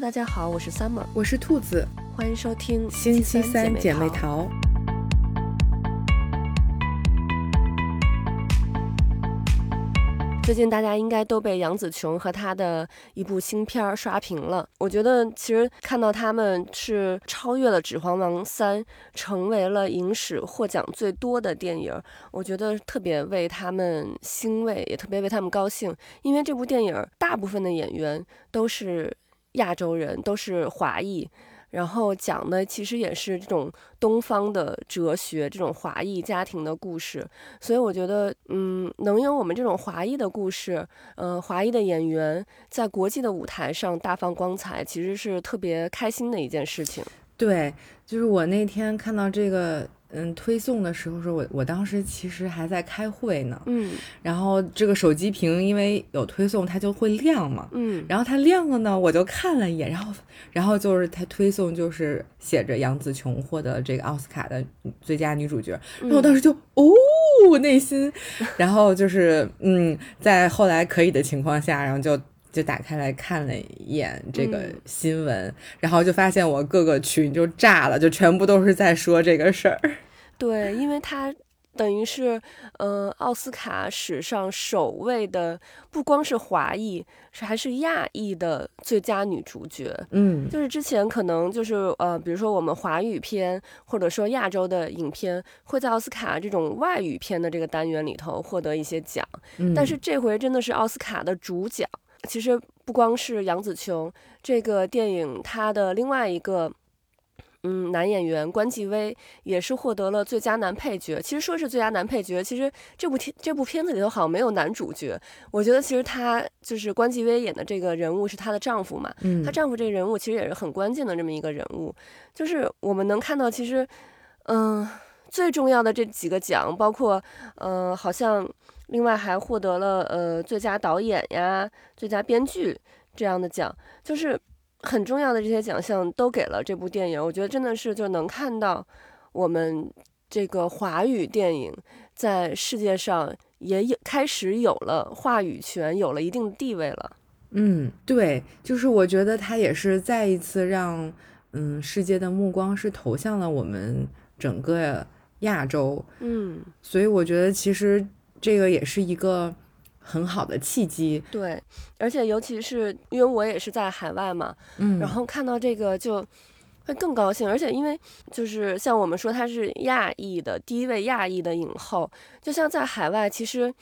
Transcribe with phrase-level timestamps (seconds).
[0.00, 1.86] Hello，大家好，我是 Summer，我是兔子，
[2.16, 4.48] 欢迎收听星期三姐妹淘。
[10.42, 14.66] 最近大家应该都被杨紫琼和她的一部新片儿刷屏了。
[14.78, 18.80] 我觉得其实看到他们是超越了《指环王三》，
[19.12, 21.94] 成为了影史获奖最多的电影，
[22.30, 25.94] 我觉得特别为他们欣慰，也特别为他们高兴。
[26.22, 29.14] 因为这部电影大部分的演员都是
[29.52, 31.28] 亚洲人，都是华裔。
[31.70, 37.24] 然后讲的其实也是这种东方的哲学，这种华裔家庭的故事，
[37.60, 47.04] 所以我觉得，嗯，能有我们这种华裔的故事，呃，华裔的演员在国际的舞台上大放光彩，其实是特别开心的一件事情。
[47.36, 47.72] 对，
[48.04, 49.88] 就是我那天看到这个。
[50.12, 53.92] 嗯，推送的时候是我我当时其实还在开会呢，嗯，
[54.22, 60.12] 然后这个手机屏因为有推送，它就会亮嘛，嗯，然后它亮了呢，我就看了一眼，然后
[60.52, 64.64] 然后就是它推送就是写着杨紫琼获得这个奥斯卡的
[65.00, 68.12] 最佳女主角，然后我当时就哦，内心，
[68.56, 72.20] 然后就是嗯，在后来可以的情况下，然后就。
[72.52, 79.80] 就打开来看了一眼这个新闻，然后就发现我各个群就炸了，就全部都是在说这个事儿。
[80.36, 81.34] 对，因为它
[81.76, 82.40] 等于是，
[82.78, 85.58] 呃，奥斯卡史上首位的，
[85.90, 89.94] 不光是华裔，是还是亚裔的最佳女主角。
[90.10, 99.26] 嗯，就是之前可能就是呃，比如说我们华语片或者说亚洲的影片会在奥斯卡这种外语片的这个单元里头获得一些奖，
[99.74, 101.88] 但是这回真的是奥斯卡的主奖。
[102.28, 106.70] 其实不光是杨紫琼这个电影，它的另外一个
[107.62, 111.20] 嗯男演员关继威也是获得了最佳男配角。
[111.20, 115.18] 其实说是最佳男配角，其实这部片这部片子里头好像没有男主角。
[115.50, 121.94] 我觉得其实他就是关继威演的这个人物是她的丈夫嘛，嗯，她丈夫这个人物其实也是很关键的这么一个人物。
[122.34, 123.86] 就是我们能看到，其实
[124.44, 124.86] 嗯
[125.30, 127.22] 最重要的这几个奖，包括
[127.56, 128.46] 呃好像。
[128.90, 132.76] 另外还获得了呃最佳导演呀、最佳编剧
[133.14, 134.38] 这样的奖，就是
[134.80, 137.24] 很重要的这些奖项都给了这部电影。
[137.24, 138.84] 我觉得真的是就能看到
[139.30, 139.88] 我们
[140.28, 141.72] 这个华语电影
[142.16, 147.12] 在世界上也有开始有了话语权，有了一定地位了。
[147.50, 151.12] 嗯，对，就是我觉得它也是再一次让
[151.52, 155.06] 嗯世界的目光是投向了我们整个
[155.40, 156.04] 亚洲。
[156.18, 158.04] 嗯，所以我觉得其实。
[158.40, 159.54] 这个也是一个
[159.98, 161.62] 很好的契机，对，
[161.98, 166.24] 而且尤其是因为我也是在海外嘛，嗯，然后看到这个就
[166.86, 167.96] 会更高兴，而且因为
[168.32, 173.72] 就是像我们说她是亚裔的第一位亚裔的影后，就像在海外，其实，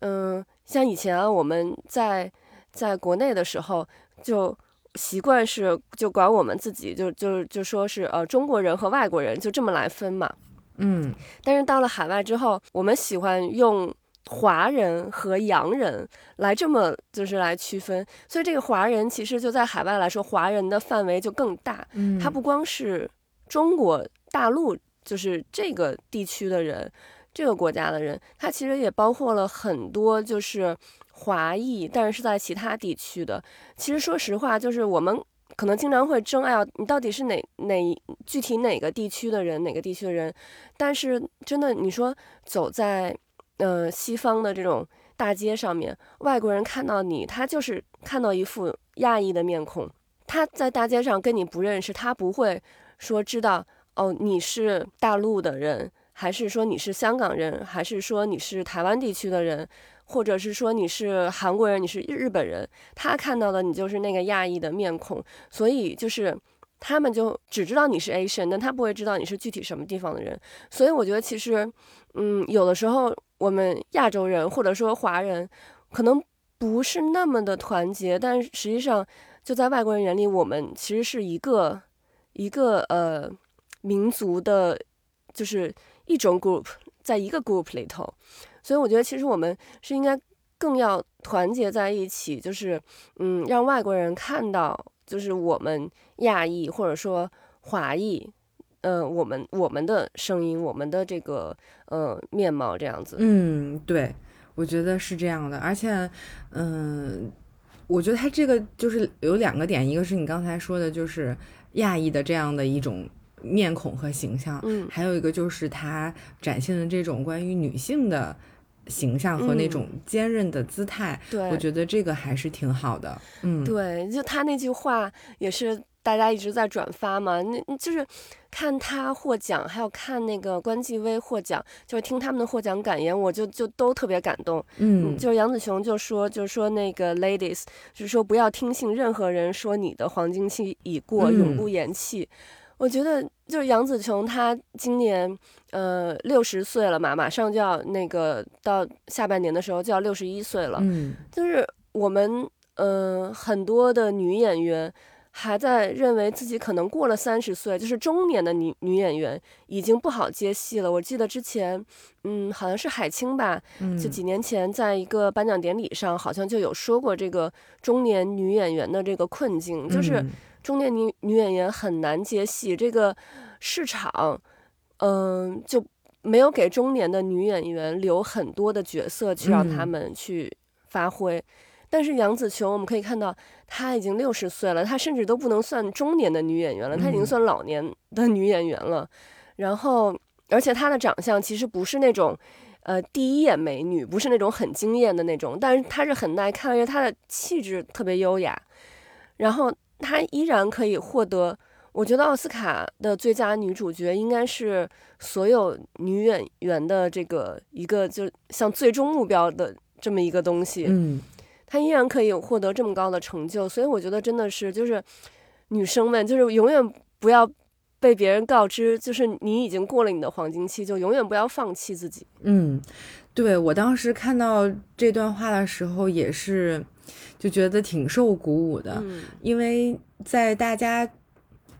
[0.00, 2.32] 嗯，像以前啊，我们在
[2.72, 3.86] 在国内的时候
[4.22, 4.56] 就
[4.94, 10.34] 习惯是就管我们自己就就就说是呃中国人和外国人就这么来分嘛，
[10.78, 13.94] 嗯，但是到了海外之后，我们喜欢用。
[14.28, 21.86] 华人和洋人来这么就是来区分，所以这个华人其实就在海外来说，华人的范围就更大。
[21.92, 23.08] 嗯，它不光是
[23.48, 26.90] 中国大陆，就是这个地区的人，
[27.32, 30.76] 这个国家的人，它其实也包括了很多就是
[31.12, 33.40] 华裔，但是是在其他地区的。
[33.76, 35.16] 其实说实话，就是我们
[35.54, 40.34] 可能经常会争，哎呀，你到底是哪哪具体哪个地区的人，哪个地区的人？
[40.76, 42.12] 但是真的，你说
[42.44, 43.16] 走在。
[43.58, 44.86] 呃，西方的这种
[45.16, 49.88] 大街上面，外国人看到你，他就是看到一副亚裔的面孔。
[50.26, 52.60] 他在大街上跟你不认识，他不会
[52.98, 53.64] 说知道
[53.94, 59.66] 哦，你是大陆的人，还是说你是香港人，还是说你是台湾地区的人，
[60.04, 62.68] 或者是说你是韩国人，你是日本人。
[62.94, 66.36] 他看到的你就是那个亚裔的面孔，所以就是
[66.80, 70.38] 他们就只知道你是 Asian，但他不会知道你是具体什么地方的人。
[70.70, 71.70] 所以我觉得其实，
[72.14, 73.14] 嗯，有的时候。
[73.38, 75.46] 我们亚洲人或者说华人，
[75.92, 76.24] 可能
[76.56, 79.06] 不是那么的团结，但实际上
[79.44, 81.82] 就在外国人眼里，我们其实是一个
[82.32, 83.30] 一个呃
[83.82, 84.74] 民族的，
[85.34, 85.70] 就是
[86.06, 86.64] 一种 group，
[87.02, 88.10] 在一个 group 里头，
[88.62, 90.18] 所以我觉得其实我们是应该
[90.56, 92.80] 更要团结在一起，就是
[93.16, 94.74] 嗯，让外国人看到，
[95.06, 97.30] 就是我们亚裔或者说
[97.60, 98.28] 华裔。
[98.82, 101.56] 呃，我们我们的声音，我们的这个
[101.86, 103.16] 呃面貌这样子。
[103.18, 104.14] 嗯，对，
[104.54, 105.58] 我觉得是这样的。
[105.58, 106.08] 而且，
[106.52, 107.28] 嗯，
[107.88, 111.36] 我觉得他这个就是有两个点，一个是你刚才说的，就是
[111.72, 113.08] 亚裔的这样的一种
[113.42, 118.36] 面孔和形象，嗯，还有一个就是他展现的这种关于女性的
[118.88, 123.20] 形象和那种坚韧的姿态，对，我觉得这个还是挺好的。
[123.42, 128.06] 嗯，对，就他那句话也是大家一直在转发嘛，那就是
[128.50, 134.64] 看他获奖，还有看那个关继威获奖，就是听他们的获奖感言，我就就都特别感动。
[134.78, 142.28] 嗯，就是杨子琼就说，就是说那个 ladies，就是说不要听信任何人说你的黄金期已过，永不言弃。
[142.78, 145.34] 我觉得就是杨紫琼，她今年
[145.70, 150.78] 呃六十岁了嘛，马上就要那个到下半年的时候就要六十一岁了。
[150.82, 154.92] 嗯，就是我们呃很多的女演员
[155.30, 160.92] 还在认为自己可能过了三十岁，就是中年的女女演员已经不好接戏了。
[160.92, 161.82] 我记得之前
[162.24, 163.58] 嗯好像是海清吧，
[163.98, 167.50] 就几年前在一个颁奖典礼上好像就有说过这个
[167.80, 170.22] 中年女演员的这个困境，就是。
[170.66, 173.16] 中年女女演员很难接戏，这个
[173.60, 174.10] 市场，
[174.96, 175.80] 嗯，就
[176.22, 180.50] 没有给中年的女演员留很多的角色去让他们去
[180.88, 181.40] 发挥。
[181.88, 183.32] 但是杨紫琼，我们可以看到，
[183.68, 189.08] 她已经六十岁了，她甚至都不能算中年的女演员了，她已经算老年的女演员了。
[189.54, 190.18] 然后，
[190.48, 192.36] 而且她的长相其实不是那种，
[192.80, 198.60] 呃，第一眼美女，不是那种很惊艳的那种，但是她是很耐看，而且她的气质特别优雅。
[199.36, 199.72] 然后。
[199.98, 201.58] 她依然可以获得，
[201.92, 204.86] 我觉得奥斯卡的最佳女主角应该是
[205.18, 210.84] 所有女演员的这个一个，就像最终目标的这么一个东西。
[210.88, 211.20] 嗯，
[211.66, 215.02] 她依然可以获得这么高的成就，所以我觉得真的是，就是
[215.68, 217.50] 女生们，就是永远不要
[217.98, 222.26] 被别人告知，就是你已经过了你的黄金期，就永远不要放弃自己。
[222.42, 222.80] 嗯，
[223.32, 226.84] 对我当时看到这段话的时候也是。
[227.38, 229.02] 就觉得挺受鼓舞的，
[229.42, 231.08] 因为在大家，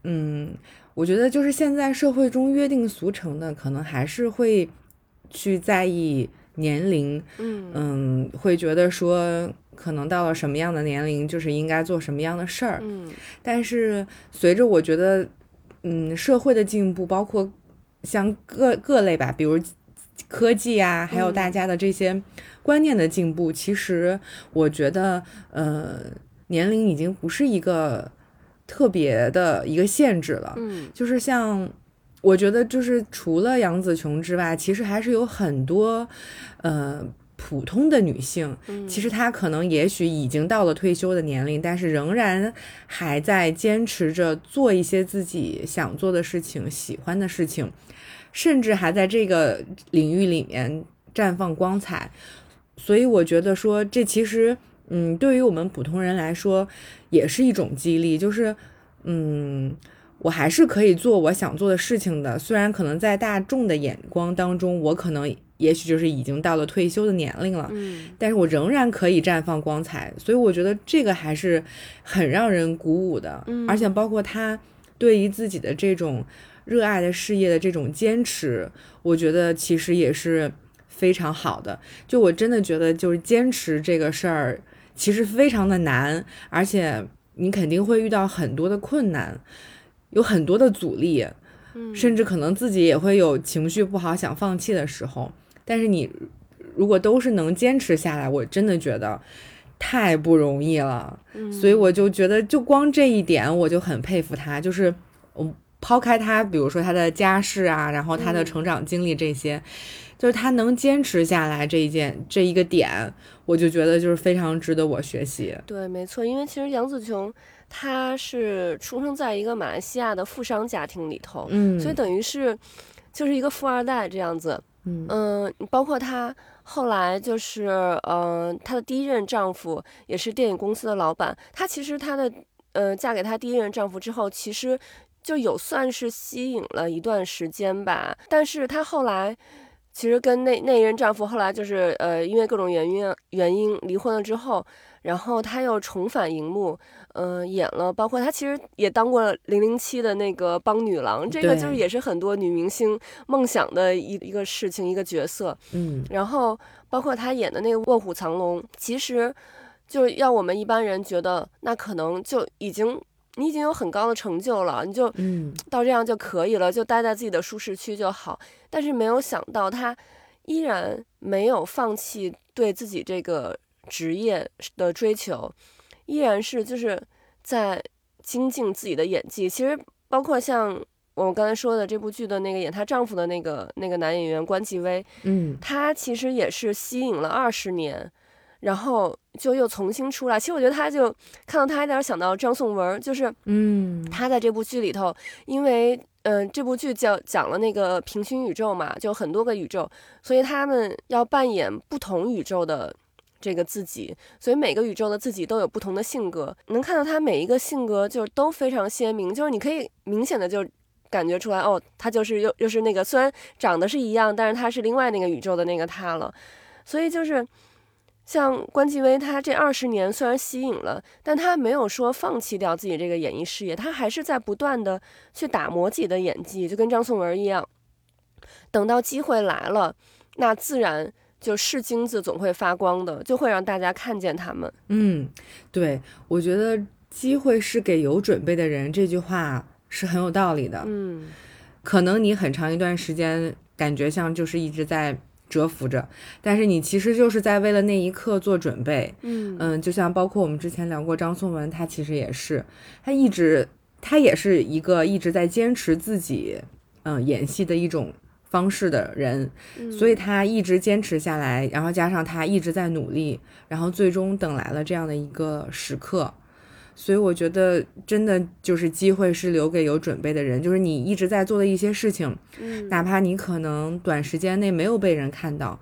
[0.04, 0.54] 嗯，
[0.94, 4.68] 我觉得就是现在社会中约定俗成的，可能还是会
[5.30, 7.72] 去在意年龄，嗯。
[7.74, 13.10] 嗯，会觉得说可能到了什么样的年龄就是应该做什么样的事儿，嗯，
[13.42, 15.28] 但是随着我觉得，
[15.82, 17.50] 嗯，社会的进步，包括
[18.04, 19.60] 像各各类吧，比如
[20.28, 22.22] 科技啊，还有大家的这些。
[22.62, 24.18] 观念的进步，其实
[24.52, 25.22] 我觉得，
[25.52, 26.00] 呃，
[26.48, 28.10] 年龄已经不是一个
[28.66, 30.52] 特别的一个限制了。
[30.56, 31.70] 嗯，就是像，
[32.22, 36.08] 我觉得就是除了杨紫琼之外，其实还是有很多，
[36.56, 38.56] 呃，普通的女性，
[38.88, 42.52] 其实她可能也许已经到了退休的年龄，但是仍然
[42.88, 47.70] 还在坚持着做一些自己想做的事情、喜欢的事情，
[48.36, 50.84] 甚至还在这个领域里面
[51.14, 52.10] 绽放光彩。
[52.76, 54.54] 所以我觉得说，这其实，
[54.88, 56.68] 嗯，对于我们普通人来说，
[57.08, 58.18] 也是一种激励。
[58.18, 58.54] 就是，
[59.04, 59.74] 嗯，
[60.18, 62.38] 我还是可以做我想做的事情的。
[62.38, 70.12] 虽然可能在大众的眼光当中，我可能也许就是已经到了退休的年龄了，嗯，但是我仍然可以绽放光彩。
[70.18, 71.64] 所以我觉得这个还是
[72.02, 73.42] 很让人鼓舞的。
[73.46, 74.60] 嗯，而且包括他
[74.98, 76.22] 对于自己的这种
[76.66, 78.70] 热爱的事业的这种坚持，
[79.00, 80.52] 我觉得其实也是。
[80.88, 81.78] 非常好的，
[82.08, 84.58] 就我真的觉得，就是坚持这个事儿，
[84.94, 89.38] 其实非常的难，而且你肯定会遇到很多的困难，
[90.12, 91.26] 有很多的阻力，
[91.94, 95.30] 甚至可能自己也会有情绪不好、想放弃的时候。
[95.66, 96.10] 但是你
[96.74, 99.20] 如果都是能坚持下来，我真的觉得
[99.78, 101.20] 太不容易了。
[101.52, 104.58] 所以我就觉得，就光这一点，我就很佩服他。
[104.58, 104.94] 就是
[105.34, 105.54] 我
[105.86, 109.62] 抛开他，比如说他的家世啊，然后他的成长经历这些。
[110.18, 113.12] 就是他能坚持下来这一件这一个点，
[113.44, 115.54] 我就觉得就是非常值得我学习。
[115.66, 117.30] 对，没错，因为其实杨紫琼
[117.68, 122.58] 她是出生在一个马来西亚的富商家庭里头，嗯，所以等于是
[123.12, 127.68] 就是一个富二代这样子，嗯嗯，包括她后来就是
[128.08, 132.32] 嗯，她的第一任丈夫也是电影公司的老板，她其实她的
[132.72, 134.78] 呃嫁给她第一任丈夫之后，其实
[135.26, 139.36] 就有算是吸引了一段时间吧，但是她后来。
[139.98, 144.62] 其实跟那那一任丈夫后来就是呃，因为各种原因原因离婚了之后，
[145.00, 146.78] 然后她又重返荧幕，
[147.14, 159.34] 嗯，演了，包括她其实也当过零零七的那个帮女郎，这个就是也是很多女明星梦想的一一个事情一个角色，嗯，然后包括她演的那个卧虎藏龙，其实
[159.88, 163.00] 就要我们一般人觉得那可能就已经。
[163.36, 165.08] 你已经有很高的成就了，你就
[165.70, 168.38] 到这样就可以了，就待在自己的舒适区就好。
[168.68, 169.96] 但是没有想到，他
[170.46, 175.52] 依然没有放弃对自己这个职业的追求，
[176.06, 177.00] 依然是就是
[177.42, 177.82] 在
[178.22, 179.48] 精进自己的演技。
[179.48, 179.78] 其实
[180.08, 180.80] 包括像
[181.14, 188.10] 我们刚才说的这部剧的那个演她丈夫的那个那个男演员关继威，嗯他其实也是吸引了二十年，
[188.66, 190.40] 然后就又重新出来。
[190.40, 191.08] 其实我觉得他就
[191.46, 195.94] 看到他有点想到张颂文，就是嗯他在这部剧里头，因为
[196.24, 199.88] 嗯、呃这部剧叫讲了那个平行宇宙嘛，就很多个宇宙，
[200.20, 202.92] 所以他们要扮演不同宇宙的
[203.40, 210.66] 这个自己，所以每个宇宙的自己都有不同的性格，能看到他每一个性格就是都非常鲜明，就是你可以明显的就。
[211.08, 216.34] 感觉出来哦，他就是又又是那个，虽然长得是一样，但是他是另外那个宇宙的那个他了，
[216.84, 217.46] 所以就是
[218.26, 225.00] 像关继威，他这二十年虽然吸引了，但他没有说放弃掉自己这个演艺事业，他还是在不断的
[225.32, 227.66] 去打磨自己的演技，就跟张颂文一样。
[228.70, 229.94] 等到机会来了，
[230.36, 234.70] 那自然就是金子总会发光的，就会让大家看见他们。
[234.88, 235.28] 嗯，
[235.70, 240.82] 对，我觉得机会是给有准备的人，这句话是很有道理的。
[240.84, 241.28] 嗯
[241.82, 245.16] 可能你很长一段时间感觉像就是一直在
[245.48, 246.08] 蛰伏着，
[246.40, 249.14] 但是你其实就是在为了那一刻做准备。
[249.22, 249.56] 嗯。
[249.58, 252.64] 嗯，就像包括我们之前聊过张颂文，他其实也是，
[253.04, 253.68] 他一直
[254.00, 256.58] 他也是一个一直在坚持自己
[257.04, 258.12] 嗯演戏的一种
[258.44, 259.50] 方式的人，
[259.90, 266.32] 所以他一直坚持下来，然后加上他一直在努力，然后最终等来了这样的一个时刻。
[266.98, 275.78] 所以我觉得，真的就是机会是留给有准备的人，就是你一直在做的一些事情，嗯哪怕你可能短时间内没有被人看到，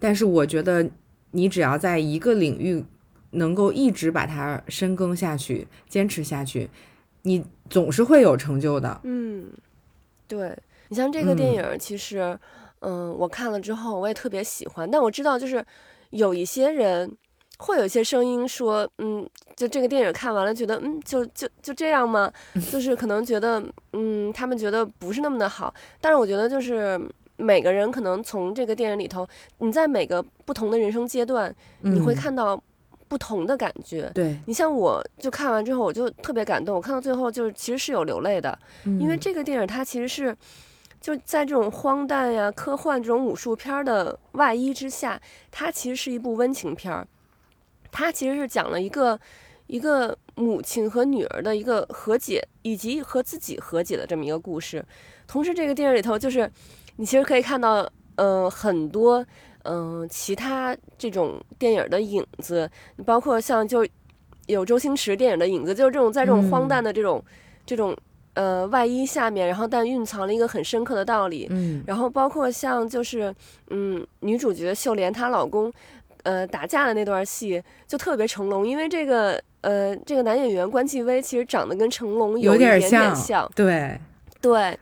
[0.00, 0.90] 但是我觉得
[1.30, 2.84] 你只要在一个领域
[3.30, 6.68] 能够一直把它深耕下去、坚持下去，
[7.22, 9.00] 你总是会有成就的。
[9.04, 9.46] 嗯，
[10.26, 10.52] 对
[10.88, 12.36] 你像这个电影，其实
[12.80, 15.64] 嗯我看了之后我也特别喜欢，但我知道就是
[16.10, 17.16] 有一些人。
[17.58, 22.30] 会有一些声音说，嗯，就这个电影看完了，觉得，嗯，就就就这样吗？
[22.70, 25.72] 就是可能觉得，嗯，他们觉得不是那么的好。
[26.00, 27.00] 但是我觉得，就是
[27.36, 29.26] 每个人可能从这个电影里头，
[29.58, 32.62] 你在每个不同的人生阶段，你会嗯看到
[33.08, 34.10] 不同的感觉。
[34.14, 40.36] 对，你像我，就看完之后我就特别感动，我看到最后就是其实是有流泪的，因为嗯这个电影它其实是。
[40.98, 45.20] 就在这种荒诞呀、科幻这种武术片儿的外衣之下，
[45.52, 47.06] 它其实是一部温情片儿。
[47.98, 49.18] 它其实是讲了一个
[49.68, 54.84] 一个母亲和女儿的一个和解，以及和自己和解的这么一个故事。
[55.26, 56.50] 同时，这个电影里头就是
[56.96, 59.24] 你其实可以看到，呃，很多
[59.62, 62.70] 嗯、呃其他这种电影的影子，
[63.06, 63.86] 包括像就
[64.46, 67.24] 有周星驰电影的影子，就是这种在这种荒诞的这种、
[67.64, 67.96] 这种
[68.34, 71.46] 呃外衣下面，然后但蕴藏了一个很深刻的道理。
[71.48, 73.34] 嗯然后包括像就是
[73.70, 75.72] 嗯，女主角秀莲她老公，
[76.26, 83.14] 呃，打架的那段戏就特别成龙，因为这个呃这个男演员关继威其实长得跟成龙有一点像
[83.54, 83.96] 对，
[84.40, 84.76] 对。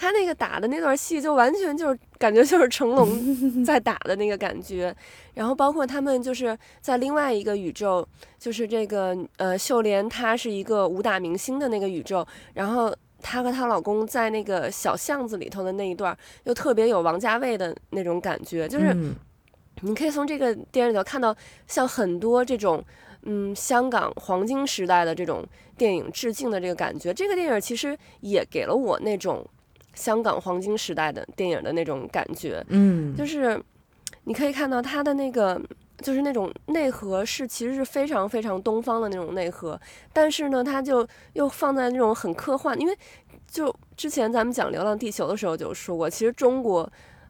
[0.00, 3.04] 他那个打的那段戏，就完全就是感觉就是成龙
[3.66, 4.94] 在打的那个感觉，
[5.34, 8.06] 然后包括他们就是在另外一个宇宙，
[8.38, 19.16] 就是这个呃秀莲她是一个武打明星的那个宇宙，然后她和她老公在那个小巷子里头的那一段，又特别有王家卫的那种感觉，就是嗯
[19.82, 21.34] 你可以从这个电影里头看到，
[21.66, 22.84] 像很多这种，
[23.22, 25.44] 嗯，香港黄金时代的这种
[25.76, 27.12] 电影致敬的这个感觉。
[27.12, 29.46] 这个电影其实也给了我那种
[29.94, 33.62] 香港黄金时代的电影的那种感觉，嗯，就是
[34.24, 35.60] 你可以看到它的那个。
[36.00, 39.76] 就是那种内核是其实是非常非常东方的那种内核，
[40.12, 42.96] 但是呢，它就又放在那种很科幻，因为
[43.48, 46.88] 就之前咱们讲《流浪地球》的时候就说过，其实中国，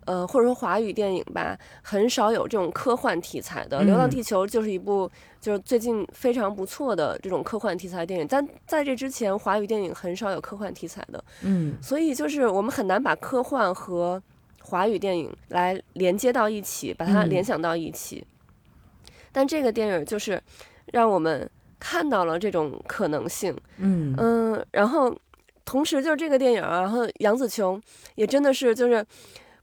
[0.08, 4.10] 呃，或者说华语电影吧，很少有这种科幻题材的，《流浪嗯。
[4.10, 11.76] 地球》就是一部就是最近非常不错的这种科幻题材电影，但在这之前，华语电影很少有科幻题材的，嗯。
[11.82, 14.22] 所以就是我们很难把科幻和
[14.62, 17.28] 华语电影来连接到一起，把它嗯。
[17.28, 18.24] 联想到一起。
[19.30, 20.42] 但这个电影就是
[20.86, 21.46] 让我们
[21.78, 24.14] 看到了这种可能性，嗯。
[24.16, 25.14] 嗯，然后
[25.66, 27.78] 同时就是这个电影啊，然后杨紫琼
[28.14, 29.04] 也真的是就是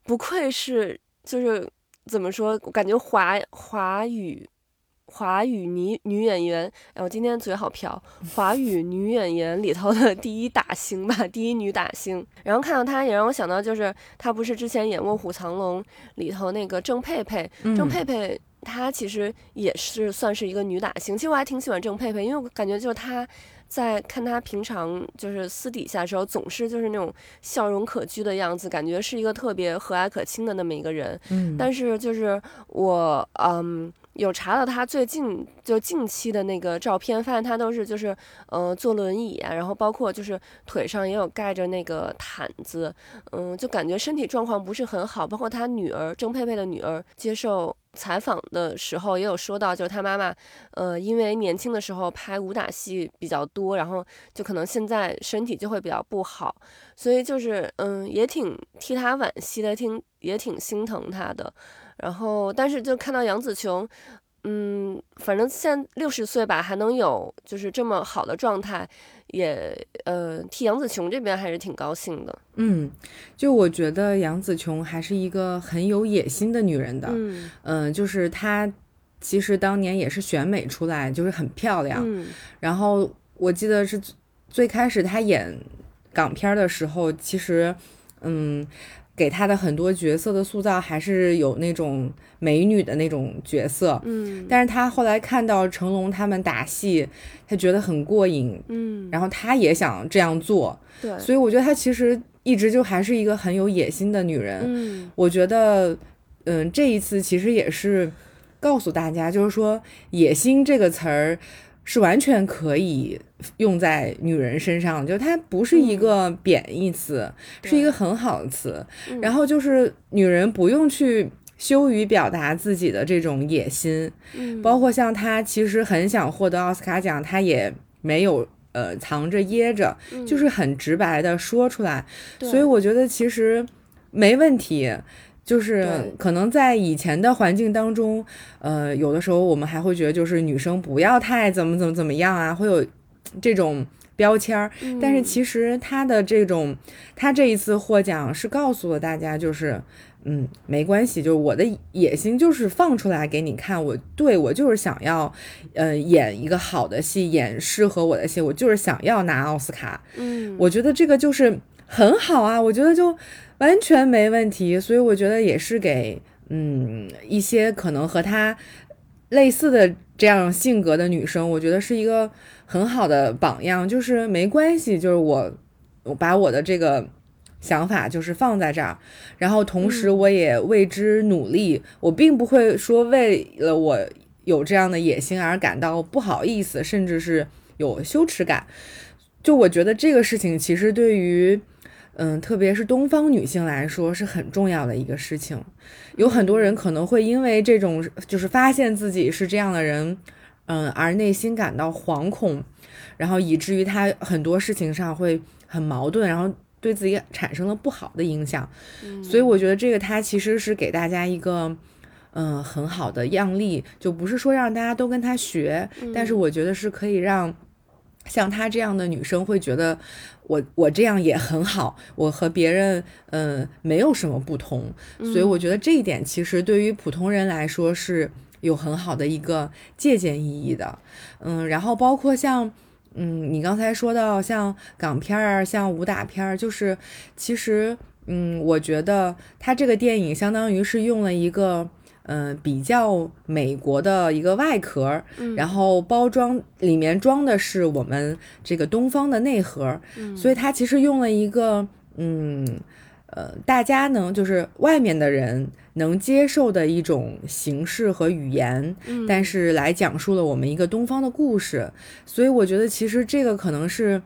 [0.05, 1.67] 不愧是就是
[2.05, 4.47] 怎么说，我感觉华华语
[5.07, 8.01] 华语女女演员，哎，我今天嘴好瓢，
[8.35, 12.25] 华语女演员里头的第一打星吧，第一女打星。
[12.43, 15.81] 然后看到她也让我想到，就是她不是之前演《卧虎藏龙》
[16.15, 21.17] 里头那个郑佩佩，郑嗯佩佩她其实也是算是一个女打星。
[21.17, 23.27] 其实我还挺喜欢郑佩佩，因为我感觉就是她
[23.75, 31.19] 在看他平常就是私底下的时候，总是就是那种笑容可掬的样子，感觉是一个特别和蔼可亲的那么一个人。
[31.29, 38.15] 嗯，但是就是我嗯有查到他最近就近期的那个照片，发现他都是就是
[38.47, 42.93] 呃坐轮椅啊，然后包括就是腿上也有盖着那个毯子，
[43.31, 45.27] 嗯，就感觉身体状况不是很好。
[45.27, 50.33] 包括他女儿郑佩佩的女儿接受采访的时候也有说到，就是他妈妈
[50.71, 56.55] 呃因为年轻的时候拍武打戏比较多，然后就可能现在身体就会比较不好，
[56.95, 61.53] 所以就是嗯也挺替他惋惜的，挺也挺心疼他的。
[61.97, 63.87] 然后，但是就看到杨紫琼，
[64.43, 68.87] 嗯，反正现在六十岁吧，还能有就是这么好的状态，
[69.27, 69.73] 也
[70.03, 72.39] 呃替杨紫琼这边还是挺高兴的。
[72.55, 72.91] 嗯，
[73.37, 77.07] 就我觉得杨紫琼还是一个很有野心的女人的。
[77.11, 78.71] 嗯嗯，就是她
[79.21, 82.03] 其实当年也是选美出来，就是很漂亮。
[82.05, 82.27] 嗯
[82.59, 83.99] 然后我记得是
[84.49, 85.57] 最开始她演
[86.13, 87.73] 港片的时候，其实
[88.19, 88.67] 嗯。
[89.15, 94.45] 给她的很多角色的塑造还是有那种美女的那种角色，嗯。
[94.49, 97.07] 但是她后来看到成龙他们打戏，
[97.47, 104.61] 她觉得很过瘾，嗯，然后她也想这样做，对，所以我觉得她其实一直就还是一个很有野心的女人。
[104.65, 105.11] 嗯。
[105.15, 105.97] 我觉得，
[106.43, 108.11] 嗯，这一次其实也是
[108.59, 109.81] 告诉大家，就是说
[110.11, 111.37] “野心”这个词儿
[111.85, 113.17] 是完全可以
[113.57, 117.31] 用在女人身上，就它不是一个贬义词，
[117.63, 118.85] 是一个很好的词。
[119.09, 128.45] 嗯然后就是女人不用去羞于表达自己的这种野心，嗯包括像她其实很想获得奥斯卡奖，她也没有。
[128.75, 129.95] 呃，藏着掖着，
[130.27, 132.05] 就是很直白的说出来，
[132.41, 133.65] 所以我觉得其实
[134.11, 134.93] 没问题。
[135.45, 138.25] 就是可能在以前的环境当中，
[138.59, 142.85] 呃，有的时候我们还会觉得，就是女生不要太怎么怎么怎么样啊，会有
[143.39, 143.85] 这种
[144.15, 144.71] 标签儿。
[144.99, 146.75] 但是嗯其实他的这种，
[147.15, 149.81] 他这一次获奖是告诉了大家，就是。
[150.27, 155.31] 嗯，没关系，就是我的野心就是放出来给你看，我对我就是想要，
[155.75, 160.01] 呃，演一个好的戏，演适合我的戏，我就是想要拿奥斯卡。
[160.17, 163.17] 嗯，我觉得这个就是很好啊，我觉得就
[163.59, 168.57] 完全没问题，所以我觉得也是给嗯一些可能和她
[169.29, 172.29] 类似的这样性格的女生，我觉得是一个
[172.65, 175.53] 很好的榜样，就是没关系，就是我
[176.03, 177.07] 我把我的这个。
[177.61, 178.95] 想法就是放在这儿，
[179.39, 181.81] 然后同时我也为之努力。
[181.99, 183.97] 我并不会说为了我
[184.43, 188.67] 有这样的野心而感到不好意思，甚至是有羞耻感。
[189.41, 191.59] 就我觉得这个事情其实对于，
[192.15, 195.63] 嗯，特别是东方女性来说是很重要的一个事情。
[196.17, 200.17] 有很多人可能会因为这种就是发现自己是这样的人，
[200.65, 202.63] 嗯，而内心感到惶恐，
[203.17, 206.53] 然后以至于他很多事情上会很矛盾，然后。
[206.81, 208.69] 对自己产生了不好的影响，
[209.23, 211.75] 所以我觉得这个它其实是给大家一个，
[212.33, 217.51] 嗯、很好的样例，就不是说让大家都跟他学，但是我觉得是可以让
[218.27, 219.97] 像她这样的女生会觉得
[220.47, 228.29] 我我这样也很好，我和别人嗯、呃没有什么不同，所以我觉得这一点其实对于普通人来说是
[228.61, 230.97] 有很好的一个借鉴意义的，
[231.39, 232.71] 嗯，然后包括像。
[233.17, 236.97] 嗯，你刚才说到像港片儿、像武打片儿，就是
[237.37, 241.89] 其实，嗯，我觉得它这个电影相当于是用了一个，
[242.27, 245.21] 嗯、比较美国的一个外壳，
[245.55, 249.99] 然后包装里面装的是我们这个东方的内核，
[250.35, 252.79] 所以它其实用了一个，嗯。
[253.27, 258.95] 呃，大家能就是外面的人能接受的一种形式和语言，
[259.27, 261.91] 但是来讲述了我们一个东方的故事，
[262.25, 264.21] 所以我觉得其实这个可能是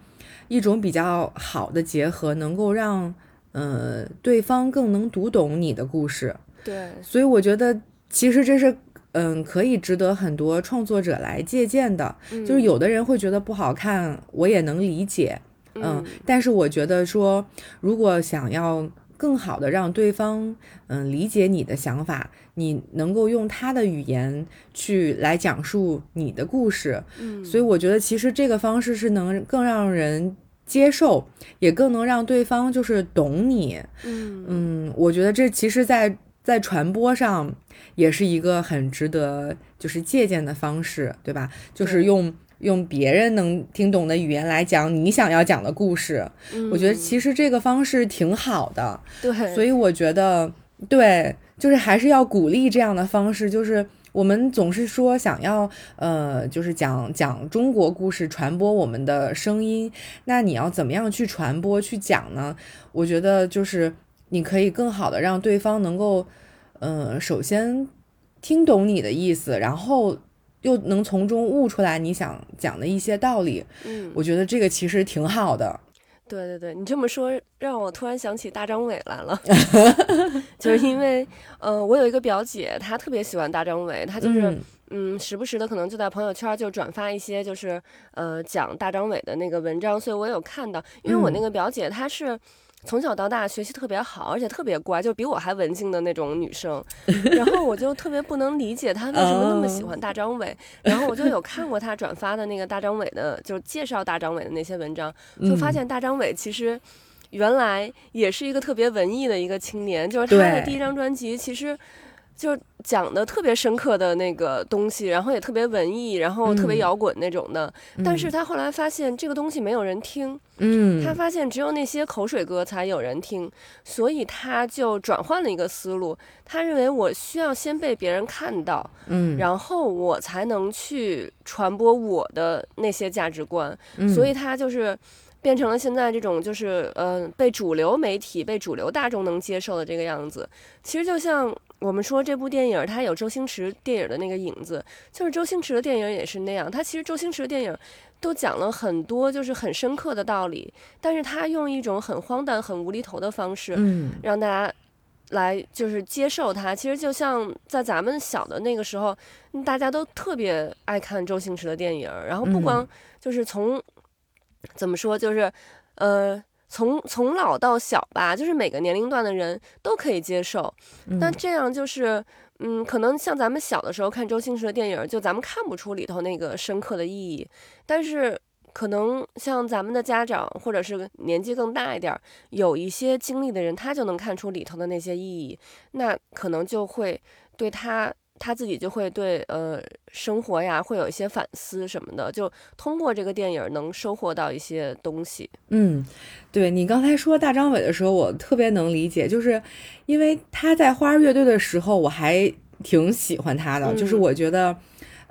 [0.47, 3.11] 一种比较好的结合，能够让
[3.53, 6.35] 呃对方更能读懂你的故事，
[6.69, 8.77] 对，所以我觉得其实这是
[9.13, 15.41] 嗯可以值得很多创作者来借鉴的，就是有的人会觉得不好看，我也能理解。
[15.75, 17.45] 嗯，但是我觉得说，
[17.79, 20.55] 如果想要更好的让对方
[20.87, 31.27] 嗯理解你的想法，你能够用他的语言去来讲述你的故事，嗯，所以我觉得其实这个方式是能更让人接受，
[31.59, 33.81] 也更能让对方就是懂你。
[34.03, 34.45] 嗯。
[34.47, 37.53] 嗯，我觉得这其实在，在传播上
[37.95, 41.49] 也是一个很值得就是借鉴的方式，对吧？
[41.73, 46.29] 就是用用别人能听懂的语言来讲你想要讲的故事，
[46.71, 48.99] 我觉得其实这个方式挺好的。
[49.23, 50.51] 嗯对，所以我觉得，
[50.87, 53.85] 对，就是还是要鼓励这样的方式，就是。
[54.11, 59.89] 我们总是说想要，呃，就是讲讲中国故事，传播我们的声音。
[60.25, 62.55] 那你要怎么样去传播、去讲呢？
[62.91, 63.93] 我觉得就是
[64.29, 66.25] 你可以更好的让对方能够，
[66.79, 67.87] 呃，首先
[68.41, 70.17] 听懂你的意思，然后
[70.61, 73.65] 又能从中悟出来你想讲的一些道理。
[73.85, 75.79] 嗯，我觉得这个其实挺好的。
[76.27, 79.41] 对对对，你这么说让我突然想起大张伟来了，
[80.59, 81.27] 就是因为
[81.59, 84.59] 呃，我有一个表姐，她特别喜欢大张伟，她就是嗯
[84.91, 87.81] 嗯，时不时的可能就在朋友圈就转发一些就是
[88.13, 92.39] 呃讲大张伟的那个文章，所以我有看到，因为我那嗯个表姐她是。
[92.85, 96.83] 从小到大学习特别好，而且特别乖，就比我还文静的那种女生。
[97.31, 100.55] 然后我就特别不能理解她为什么那么喜欢大张伟。
[100.81, 106.79] 然后我就有看过她转发的那个大张伟的，就是介绍大张伟的那些文章，就发嗯现大张伟其实
[107.31, 111.77] 原来也是一个特别文艺的一个青年，就是他的第一张专辑其实。
[112.39, 117.71] 就是讲的特别深刻的那个东西，然后也特别文艺，然后特别嗯摇滚那种的。
[118.01, 123.51] 但是嗯他后来发现这个东西没有人听，嗯，他发现只有那些口水歌才有人听，
[123.83, 126.17] 所以他就转换了一个思路。
[126.45, 133.77] 他认为我需要先被别人看到，嗯，然后我才能去传播我的那些价值观。
[133.97, 134.97] 嗯所以他就是
[135.41, 140.47] 变成了现在这种就是呃被主流媒体、被主流大众能接受的这个样子。
[140.83, 146.69] 其实就像我们说这部电影，它有周星驰电影的那个影子，就是周星驰的电影也是那样。
[146.69, 147.77] 他其实周星驰的电影
[148.19, 154.73] 都讲了很多就是很深刻的道理，但是他用一种很荒诞、很无厘头的方式，嗯让大家
[155.29, 156.75] 来就是接受它。
[156.75, 159.15] 其实就像在咱们小的那个时候，
[159.53, 162.85] 嗯大家都特别爱看周星驰的电影儿，然后不光
[163.21, 163.81] 就是从、
[164.75, 165.51] 怎么说，就是
[165.95, 166.43] 呃。
[166.71, 170.71] 从从老到小吧，就是每个年龄段的人都可以接受。
[171.05, 172.23] 那嗯这样就是，
[172.59, 177.49] 嗯，可能像咱们小的时候看周星驰的电影，就咱们看不出里头那个深刻的意义，
[177.87, 178.39] 但是
[178.71, 185.57] 可能像咱们的家长或者是年纪更大一点儿，有一些经历的人，他就能看出里头的那些意义，
[185.93, 187.19] 那可能就会
[187.57, 189.79] 对他他自己就会对呃
[190.11, 195.49] 生活呀会有一些反思什么的，就通过这个电影能收获到一些东西。
[195.69, 196.03] 嗯，
[196.51, 199.61] 对你刚才说大张伟的时候，我特别能理解，就是
[200.05, 204.75] 因为他在花儿乐队的时候，我还挺喜欢他的，就是嗯我觉得，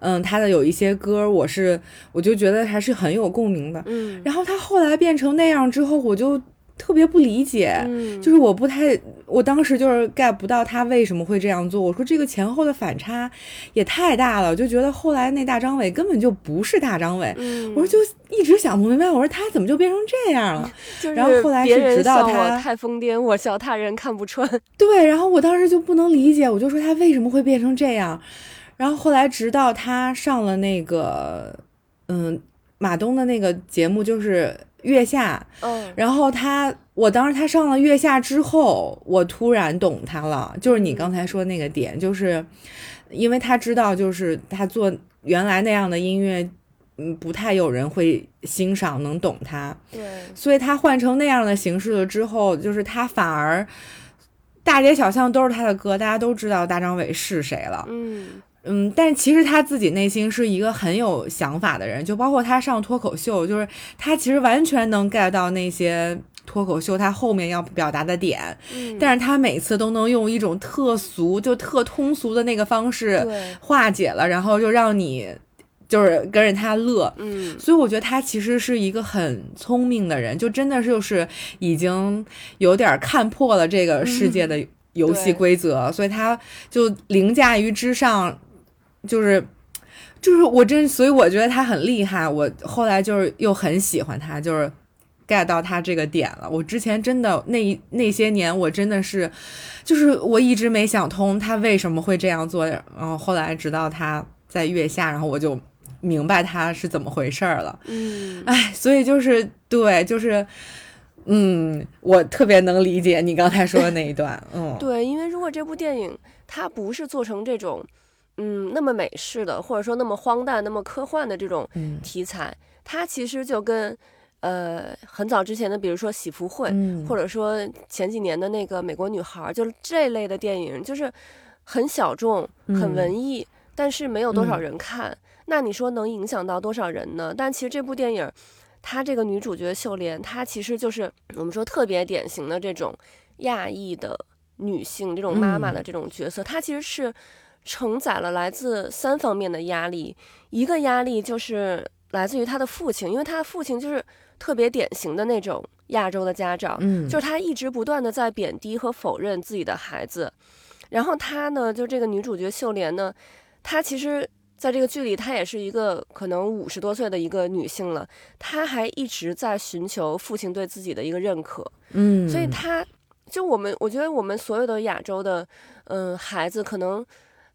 [0.01, 1.81] 嗯，他的有一些歌，我是
[2.12, 3.83] 我就觉得还是很有共鸣的。
[3.87, 6.40] 嗯，然后他后来变成那样之后，我就
[6.78, 11.80] 特别不理解，嗯，就是我不太，我当时就是 get 不到他为什么会这样做。
[11.80, 13.30] 我说这个前后的反差
[13.74, 17.34] 也太大了，我就觉得后来那大张伟根本就不是大张伟。
[17.36, 17.98] 嗯，我说就
[18.30, 20.72] 一直想不明白，我说他怎么就变成这样了？
[21.02, 24.48] 就是然后后来是直到他太疯癫，我笑他人看不穿。
[24.78, 28.20] 对，然后我当时就不能理解，我就说他为什么会变成这样。
[28.76, 31.58] 然后后来直到他上了那个，
[32.06, 32.40] 嗯，
[32.78, 34.56] 马东的那个节目，就是
[34.88, 42.44] 《月下》，嗯，然后他，我当时他上了《月下》之后，我突然懂他了，就是你刚才说那个点，就是
[43.11, 44.90] 因为他知道，就是他做
[45.22, 46.48] 原来那样的音乐，
[46.96, 50.01] 嗯，不太有人会欣赏，能懂他，对，
[50.35, 53.66] 所以他换成那样的形式了之后，就是他反而
[54.64, 57.87] 大街小巷都是他的歌，大家都知道大张伟是谁了。
[57.88, 58.27] 嗯
[58.68, 73.26] 嗯，但其实他自己内心是一个很有想法的人，就包括他上脱口秀，就是他其实完全能 get 到那些脱口秀他后面要表达的点，嗯，但是他每次都能用一种特俗就特通俗的那个方式，
[73.61, 75.28] 化解了，然后就让你
[75.88, 77.12] 就是跟着他乐。
[77.18, 77.59] 嗯。
[77.59, 81.26] 所以我觉得他其实是一个很聪明的人，就真的就是
[81.59, 82.24] 已经
[82.59, 86.38] 有点看破了这个世界的游戏规则，所以他
[86.70, 88.37] 就凌驾于之上，
[89.06, 89.46] 就是
[90.20, 92.28] 就是我真，所以我觉得他很厉害。
[92.28, 94.70] 我后来就是又很喜欢他，就是
[95.26, 96.48] get 到他这个点了。
[96.50, 99.30] 我之前真的那那些年，我真的是
[99.84, 105.58] 就是我一直没想通他为什么会这样做，然后后来直到他在月下，然后我就
[106.00, 107.78] 明白他是怎么回事儿了。
[107.87, 110.46] 嗯，哎，所以就是对，就是，
[111.26, 117.84] 嗯，我特别能理解你刚才说的那一段，嗯，对，因为如果这部电影它不是做成这种，
[118.38, 122.01] 嗯，那么美式的，或者说那么荒诞、那么科幻的这种嗯。
[122.03, 123.96] 题材，它其实就跟
[124.40, 131.12] 呃很早之前的，比如说《喜福会》嗯，或者说前几年的那个《美国女孩》，就是这类的电影，就是
[131.64, 132.94] 很小众、很嗯。
[132.94, 134.62] 文艺，但是没有多少嗯。
[134.62, 135.16] 人看。
[135.46, 137.35] 那你说能影响到多少人呢？
[137.37, 138.31] 但其实这部电影，
[138.81, 142.94] 她这个女主角秀莲，她其实就是我们说特别典型的这种
[143.38, 144.14] 亚裔的
[144.59, 147.12] 女性，这种妈妈的嗯这种角色，她其实是
[147.68, 150.16] 承载了来自三方面的压力。
[150.48, 154.02] 一个压力就是来自于他的父亲，因为他的父亲就是
[154.38, 160.33] 特别典型的那种亚洲的家长，嗯，就是他一直不断的在贬低和否认自己的孩子，
[160.88, 163.12] 然后他呢，就这个女主角秀莲呢，
[163.62, 164.26] 她其实
[164.57, 171.70] 在这个剧里，她也是一个可能五十多岁的一个女性了，她还一直在寻求父亲对自己的一个认可。
[171.92, 172.85] 嗯，所以她
[173.31, 175.46] 就我们，我觉得我们所有的亚洲的，
[175.85, 177.04] 嗯、孩子，可能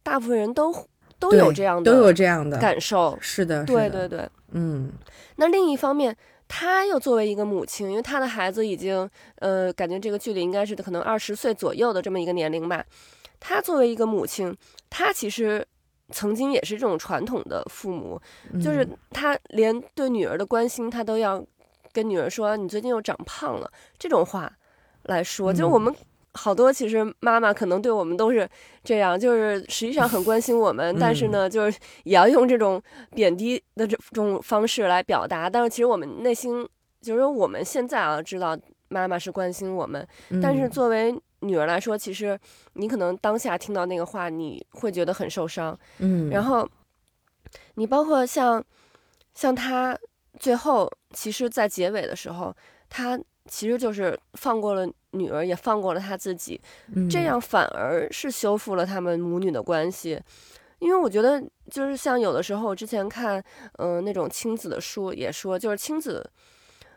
[0.03, 0.71] 大部分人都
[1.17, 3.17] 都有这样的都有这样的感受。
[3.19, 4.29] 是的，对对对。
[4.51, 4.91] 嗯
[5.37, 6.15] 那另一方面，
[6.47, 12.85] 她又作为一个母亲，因为她的孩子已经，呃，感觉这个距离应该是可能二十岁左右的这么一个年龄吧。
[13.39, 14.55] 她作为一个母亲，
[14.89, 15.65] 她其实
[16.11, 18.21] 曾经也是这种传统的父母，
[18.61, 21.43] 就是嗯她连对女儿的关心，她都要
[21.91, 24.51] 跟女儿说：“你最近又长胖了。”这种话
[25.03, 25.95] 来说，就我嗯们。
[26.33, 28.49] 好多其实妈妈可能对我们都是
[28.83, 35.49] 这样，就是实际上很关心我们，但是嗯呢，就是也要用这种贬低的这种方式来表达。
[35.49, 36.67] 但是其实我们内心
[37.01, 38.57] 就是说我们现在啊知道
[38.89, 40.07] 妈妈是关心我们，
[40.41, 42.39] 但是嗯作为女儿来说，其实
[42.73, 45.77] 你可能当下听到那个话，你会觉得很受伤。
[45.99, 46.67] 嗯，然后
[47.75, 48.63] 你包括像
[49.35, 49.97] 像他
[50.39, 52.55] 最后，其实，在结尾的时候，
[52.89, 56.59] 他其实就是放过了女儿，也放过了他自己，
[56.95, 60.19] 嗯这样反而是修复了他们母女的关系。
[60.79, 63.41] 因为我觉得，就是像有的时候，我之前看，
[63.77, 66.29] 嗯、那种亲子的书也说，就是亲子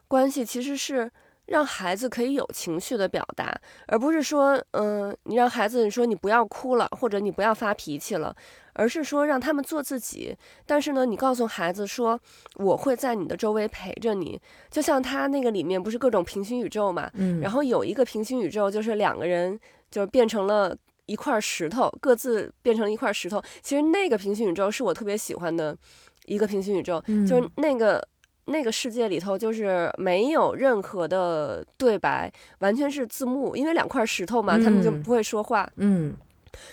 [0.09, 1.09] 关系其实是
[1.47, 3.57] 让孩子可以有情绪的表达，
[3.87, 8.35] 而不是说，嗯、你让孩子你说你不要哭了，或者你不要发脾气了，
[8.73, 10.37] 而是说让他们做自己。
[10.67, 12.19] 但是呢，你告诉孩子说，
[12.57, 14.41] 我会在你的周围陪着你。
[14.71, 19.59] 就像他那个里面不是各种平行宇宙嘛，嗯，然后有一个平行宇宙，就是两个人
[19.91, 23.41] 就是变成了一块石头，各自变成了一块石头。
[23.63, 25.77] 其实那个平行宇宙是我特别喜欢的
[26.25, 28.05] 一个平行宇宙，就是嗯那个
[28.47, 36.17] 那个世界里头就是没有任何的对白，完全是字幕，因为两块石头嘛，他们就嗯不会说话，嗯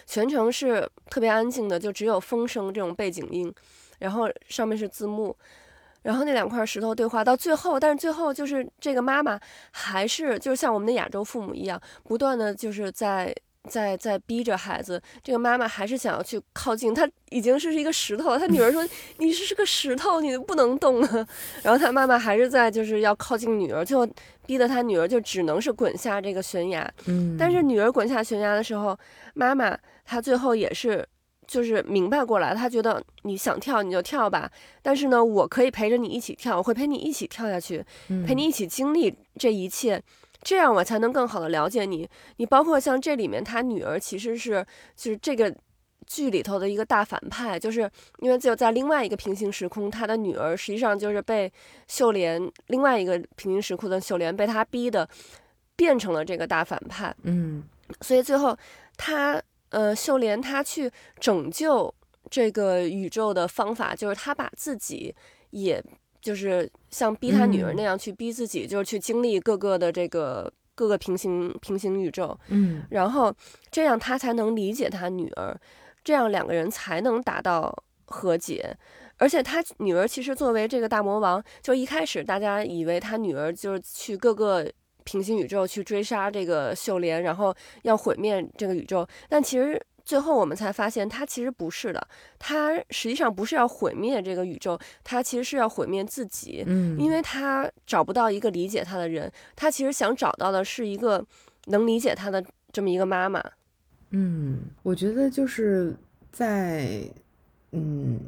[0.06, 3.54] 全程是特别安静的，就只有风声这种背景音，
[4.00, 5.36] 然后上面是字幕。
[6.04, 9.40] 然后那两块石头对话到最后，但是最后就是这个妈妈
[9.72, 13.34] 还是就是像我们的亚洲父母一样，不断的就是在
[13.70, 15.02] 在在逼着孩子。
[15.24, 18.40] 这个妈妈还是想要去靠近，她已经是一个石头了。
[18.40, 18.86] 她女儿说：
[19.20, 21.28] “你是是个石头，你不能动啊。
[21.64, 24.08] ”然后她妈妈还是在就是要靠近女儿，最后
[24.46, 26.92] 逼得她女儿就只能是滚下这个悬崖。
[27.06, 28.98] 嗯，但是女儿滚下悬崖的时候，
[29.34, 31.08] 妈妈她最后也是
[31.48, 37.84] 就是明白过来，她觉得你想跳你就跳吧，但是呢，我可以陪着你一起跳，我会陪你一起跳下去，
[38.26, 40.02] 陪你一起经历这一切。
[40.44, 42.08] 这样我才能更好的了解你。
[42.38, 45.56] 你包括像这里面，他女儿其实是就是这个
[46.06, 51.52] 剧里头的一个大反派，就是因为只有在另外一个平行时空，他的女儿实际上就是被
[51.88, 55.08] 秀莲另外一个平行时空的秀莲被他逼的
[55.76, 57.16] 变成了这个大反派。
[57.24, 57.64] 嗯
[58.02, 58.58] 所以最后
[58.98, 61.94] 他呃秀莲他去拯救
[62.30, 65.14] 这个宇宙的方法，就是他把自己
[65.52, 65.84] 也
[66.24, 73.32] 就是像逼他女儿嗯那样去逼自己，就是去经历各个的这个各个平行平行宇宙，嗯然后
[73.70, 75.56] 这样他才能理解他女儿，
[76.04, 78.76] 这样两个人才能达到和解。
[79.18, 84.66] 而且他女儿其实作为这个大魔王，就一开始大家以为他女儿就是去各个
[85.04, 89.80] 平行宇宙去追杀这个秀莲，然后要毁灭这个宇宙，但其实。
[90.06, 96.64] 最后我们才发现，他其实不是的，他实际上不是要毁灭这个宇宙，他其实是要毁灭自己。
[96.68, 101.26] 嗯，因为他找不到一个理解他的人，他其实想找到的是一个
[101.68, 103.42] 能理解他的这么一个妈妈。
[104.10, 105.96] 嗯，我觉得就是
[106.32, 107.02] 在，
[107.72, 108.20] 嗯，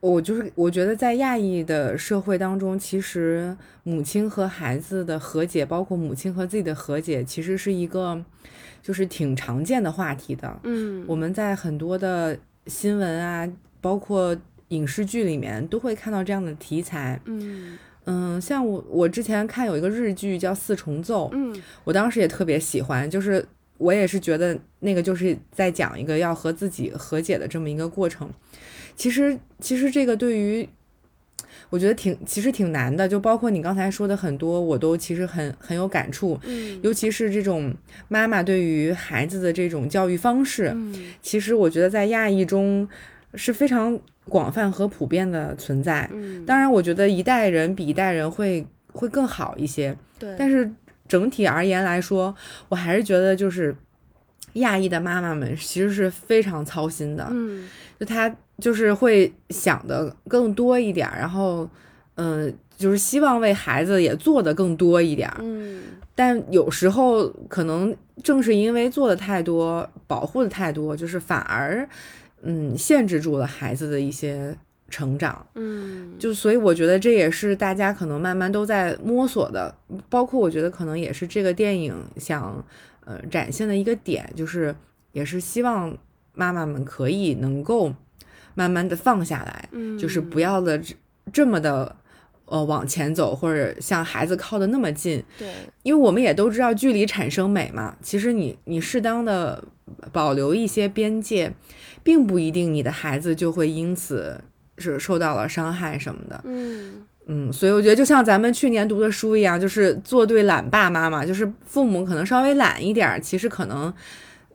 [0.00, 8.22] 我就是我觉得在亚裔的社会当中，其实母亲和孩子的和解，包括母亲和自己的和解，其实是一个
[8.84, 10.60] 就是挺常见的话题的。
[10.64, 14.36] 嗯我们在很多的新闻啊，包括
[14.68, 17.18] 影视剧里面都会看到这样的题材。
[17.24, 23.42] 嗯嗯，像我我之前看有一个日剧叫《四重奏》，嗯我当时也特别喜欢，就是
[23.78, 28.30] 我也是觉得那个就是在讲一个要和自己和解的这么一个过程。
[28.94, 30.68] 其实，其实这个对于
[31.70, 36.38] 我觉得挺其实挺难的，就包括你刚才说的很多，我都其实很很有感触。
[36.44, 36.80] 嗯。
[36.82, 37.74] 尤其是这种
[38.08, 40.94] 妈妈对于孩子的这种教育方式，嗯。
[41.20, 42.88] 其实我觉得在亚裔中
[43.34, 43.98] 是非常
[44.28, 46.08] 广泛和普遍的存在。
[46.12, 50.70] 嗯，当然，我觉得一代人比一代人会会更好一些，对，但是
[51.08, 52.34] 整体而言来说，
[52.68, 53.74] 我还是觉得就是
[54.52, 61.68] 亚裔的妈妈们其实是非常操心的，嗯就她就是会想的更多一点儿，然后
[62.16, 65.38] 嗯、就就是希望为孩子也做的更多一点儿。
[65.40, 65.82] 嗯
[66.14, 71.88] 但有时候可能正是因为做的太多，保护的太多，就是反而
[72.42, 74.54] 嗯限制住了孩子的一些
[74.88, 75.44] 成长。
[75.54, 79.74] 嗯，就所以我觉得这也是大家可能慢慢都在摸索的，
[80.08, 82.64] 包括我觉得可能也是这个电影想
[83.04, 84.74] 呃展现的一个点，就是
[85.12, 85.96] 也是希望
[86.32, 87.94] 妈妈们可以能够
[88.54, 90.94] 慢慢的放下来，嗯就是不要的这
[91.32, 91.96] 这么的
[92.46, 97.96] 呃往前走，或者向孩子靠的那么近，对，因为我们也都知道距离产生美嘛。
[98.02, 99.64] 其实你你适当的
[100.12, 101.52] 保留一些边界，
[102.02, 104.40] 并不一定你的孩子就会因此
[104.78, 106.40] 是受到了伤害什么的。
[106.44, 113.92] 嗯嗯，所以我觉得就像咱们去年读的书一样，就是做对懒爸妈妈，就是父母可能稍微懒一点儿，其实可能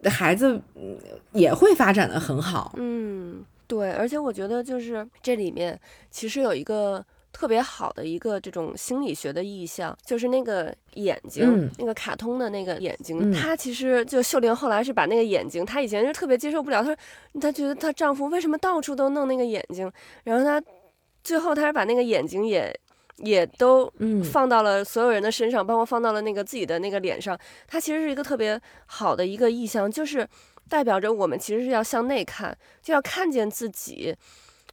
[0.05, 0.97] 孩子嗯
[1.31, 2.73] 也会发展的很好。
[2.77, 5.79] 嗯，对，而且我觉得就是这里面
[6.11, 7.03] 其实有一个
[7.33, 16.97] 特别好的一个这种心理学的意象，就是那个眼睛，嗯那个卡通的那个眼睛，嗯她其实就秀玲后来是把那个眼睛，她以前是特别接受不了，她说
[17.41, 19.91] 她觉得她丈夫为什么到处都弄那个眼睛，
[20.23, 20.61] 然后她
[21.23, 22.73] 最后他是把那个眼睛也
[23.17, 27.37] 也都嗯放到了所有人的身上，包括放到了那个自己的那个脸上。
[27.67, 30.27] 它其实是一个特别好的一个意象，就是
[30.69, 34.15] 代表着我们其实是要向内看，就要看见自己，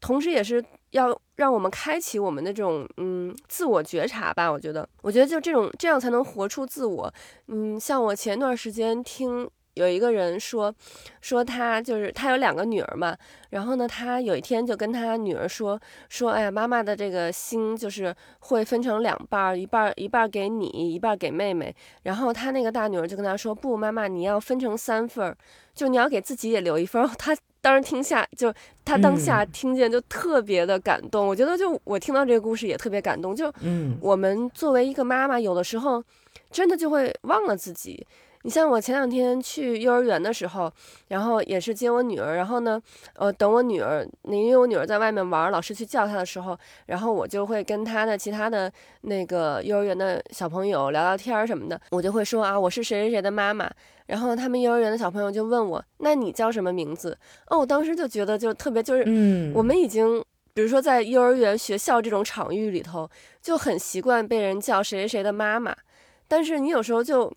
[0.01, 4.51] 同时也是要让我们开启我们的这种嗯自我觉察吧。
[4.51, 7.13] 我觉得，我觉得就这种这样才能活出自我。
[7.49, 9.49] 嗯，像我前段时间听。
[9.77, 10.75] 有一个人说，
[11.21, 13.15] 说他就是他有两个女儿嘛，
[13.51, 21.75] 然后呢，他有一天就跟他女儿说，说，哎呀，妈妈的这个心就是会分成两半儿，一半儿一半儿给你，一半儿给妹妹。
[22.05, 25.37] 然后他那个大女儿就跟他说，不，妈妈，你要分成三份儿，
[25.75, 27.07] 就你要给自己也留一份儿。
[27.19, 28.51] 他当时听下，就
[28.83, 31.27] 他当下听见就特别的感动。
[31.27, 33.37] 我觉得就我听到这个故事也特别感动。
[33.37, 36.03] 就嗯我们作为一个妈妈，有的时候
[36.51, 38.07] 真的就会忘了自己。
[38.47, 40.73] 你像我前两天去幼儿园的时候，
[41.09, 42.81] 然后也是接我女儿，然后呢，
[43.17, 46.57] 呃，等我女儿，那因为我女儿在外面玩，老师去叫她的时候，
[46.87, 53.69] 然后我就会跟她的其他的那个幼儿园的小朋友聊聊天儿什么的，我就会说啊，我是谁谁谁的妈妈，
[54.07, 57.19] 然后他们幼儿园的小朋友就问我，那你叫什么名字？
[57.49, 63.11] 哦，我当时就觉得就特别就是嗯，我们已经，比如说在幼儿园、学校这种场域里头，
[63.43, 65.75] 就很习惯被人叫谁谁谁的妈妈，
[66.29, 67.33] 但是你有时候就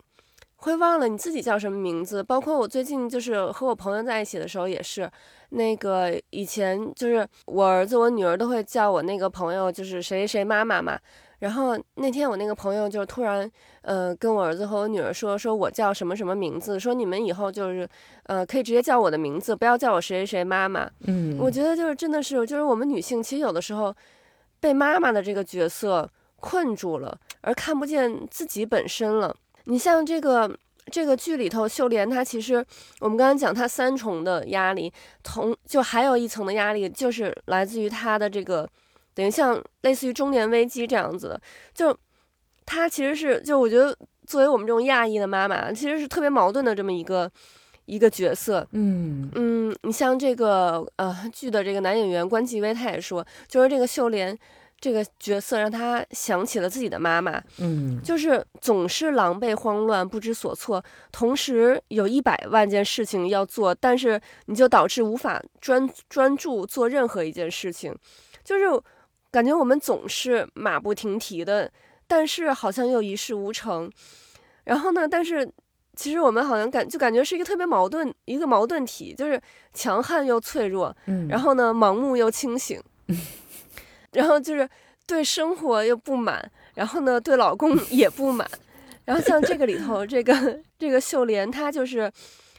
[0.60, 2.22] 会忘了你自己叫什么名字。
[2.22, 5.10] 包括我最近就是和我朋友在一起的时候，也是
[5.50, 10.98] 那个以前就是我儿子、我女儿都会叫我那个朋友就是谁谁谁妈妈嘛。
[11.40, 17.88] 然后那天我那个朋友就突然，呃，跟我儿子和我女儿说，说我叫什么什么名字，说你们以后就是，
[18.24, 20.86] 呃，可以直接叫我的名字，不要叫我谁谁谁妈妈。
[21.06, 23.94] 嗯，我觉得就是真的是，就是我们女性其实有的时候
[24.60, 26.06] 被妈妈的这个角色
[26.40, 29.34] 困住了，而看不见自己本身了。
[29.64, 30.50] 你像这个
[30.90, 32.64] 这个剧里头，秀莲她其实
[33.00, 34.92] 我们刚刚讲她三重的压力，
[35.22, 38.68] 同就还有一层的压力就是来自于她的这个
[39.14, 41.40] 等于像类似于中年危机这样子的，
[41.74, 41.96] 就
[42.64, 43.96] 她其实是就我觉得
[44.26, 47.30] 作为我们这种亚裔的妈妈，其实是特别矛盾的这么一个
[47.86, 48.66] 一个角色。
[48.72, 54.36] 嗯嗯，你像这个呃剧的这个男演员关继威，他也说，就是这个秀莲
[54.80, 58.00] 这个角色让他想起了自己的妈妈，嗯。
[58.02, 67.94] 就是总是狼狈慌乱、不知所措，同时有一百万件事情要做，但是你就导致无法专专注做任何一件事情，
[68.42, 68.64] 就是
[69.30, 71.70] 感觉我们总是马不停蹄的，
[72.06, 73.90] 但是好像又一事无成。
[74.64, 75.50] 然后呢，但是
[75.94, 79.40] 其实我们好像感就感觉是一个特别矛盾，一个矛盾体，就是
[79.74, 82.80] 强悍又脆弱，嗯，然后呢，盲目又清醒，
[84.12, 84.68] 然后就是
[85.06, 88.48] 对生活又不满，然后呢，对老公 也不满。
[89.04, 92.10] 然后像这个里头，这个这个秀莲，她就是，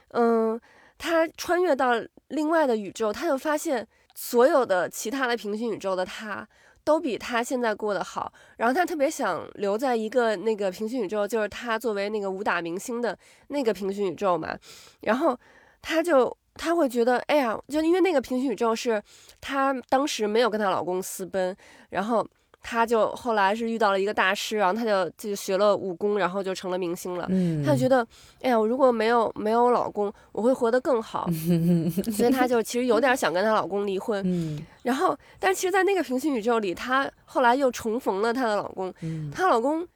[0.10, 0.60] 嗯，
[0.98, 1.94] 她穿越到
[2.30, 6.46] 另外的宇宙，她就发现所有的其他的平行宇宙的她
[6.84, 8.34] 都比她现在过得好。
[8.58, 14.58] 然后她特别想留在一个那个平行宇宙，就是她作为那个武打明星的那个平行宇宙嘛。
[15.02, 15.38] 然后
[15.82, 19.02] 她就她会觉得，哎呀，就因为那个平行宇宙是
[19.42, 21.56] 她当时没有跟她老公私奔，
[21.90, 22.24] 然后
[22.62, 27.26] 她就后来是遇到了一个大师，然后她就就学了武功，然后就成了明星了。
[27.32, 28.06] 嗯，她就觉得，
[28.42, 31.28] 哎呀，我如果没有没有老公，我会活得更好，
[32.16, 34.22] 所以她就其实有点想跟她老公离婚。
[34.24, 39.88] 嗯然后，但其实，在那个平行宇宙里，她后来又重逢了她的老公，嗯她老公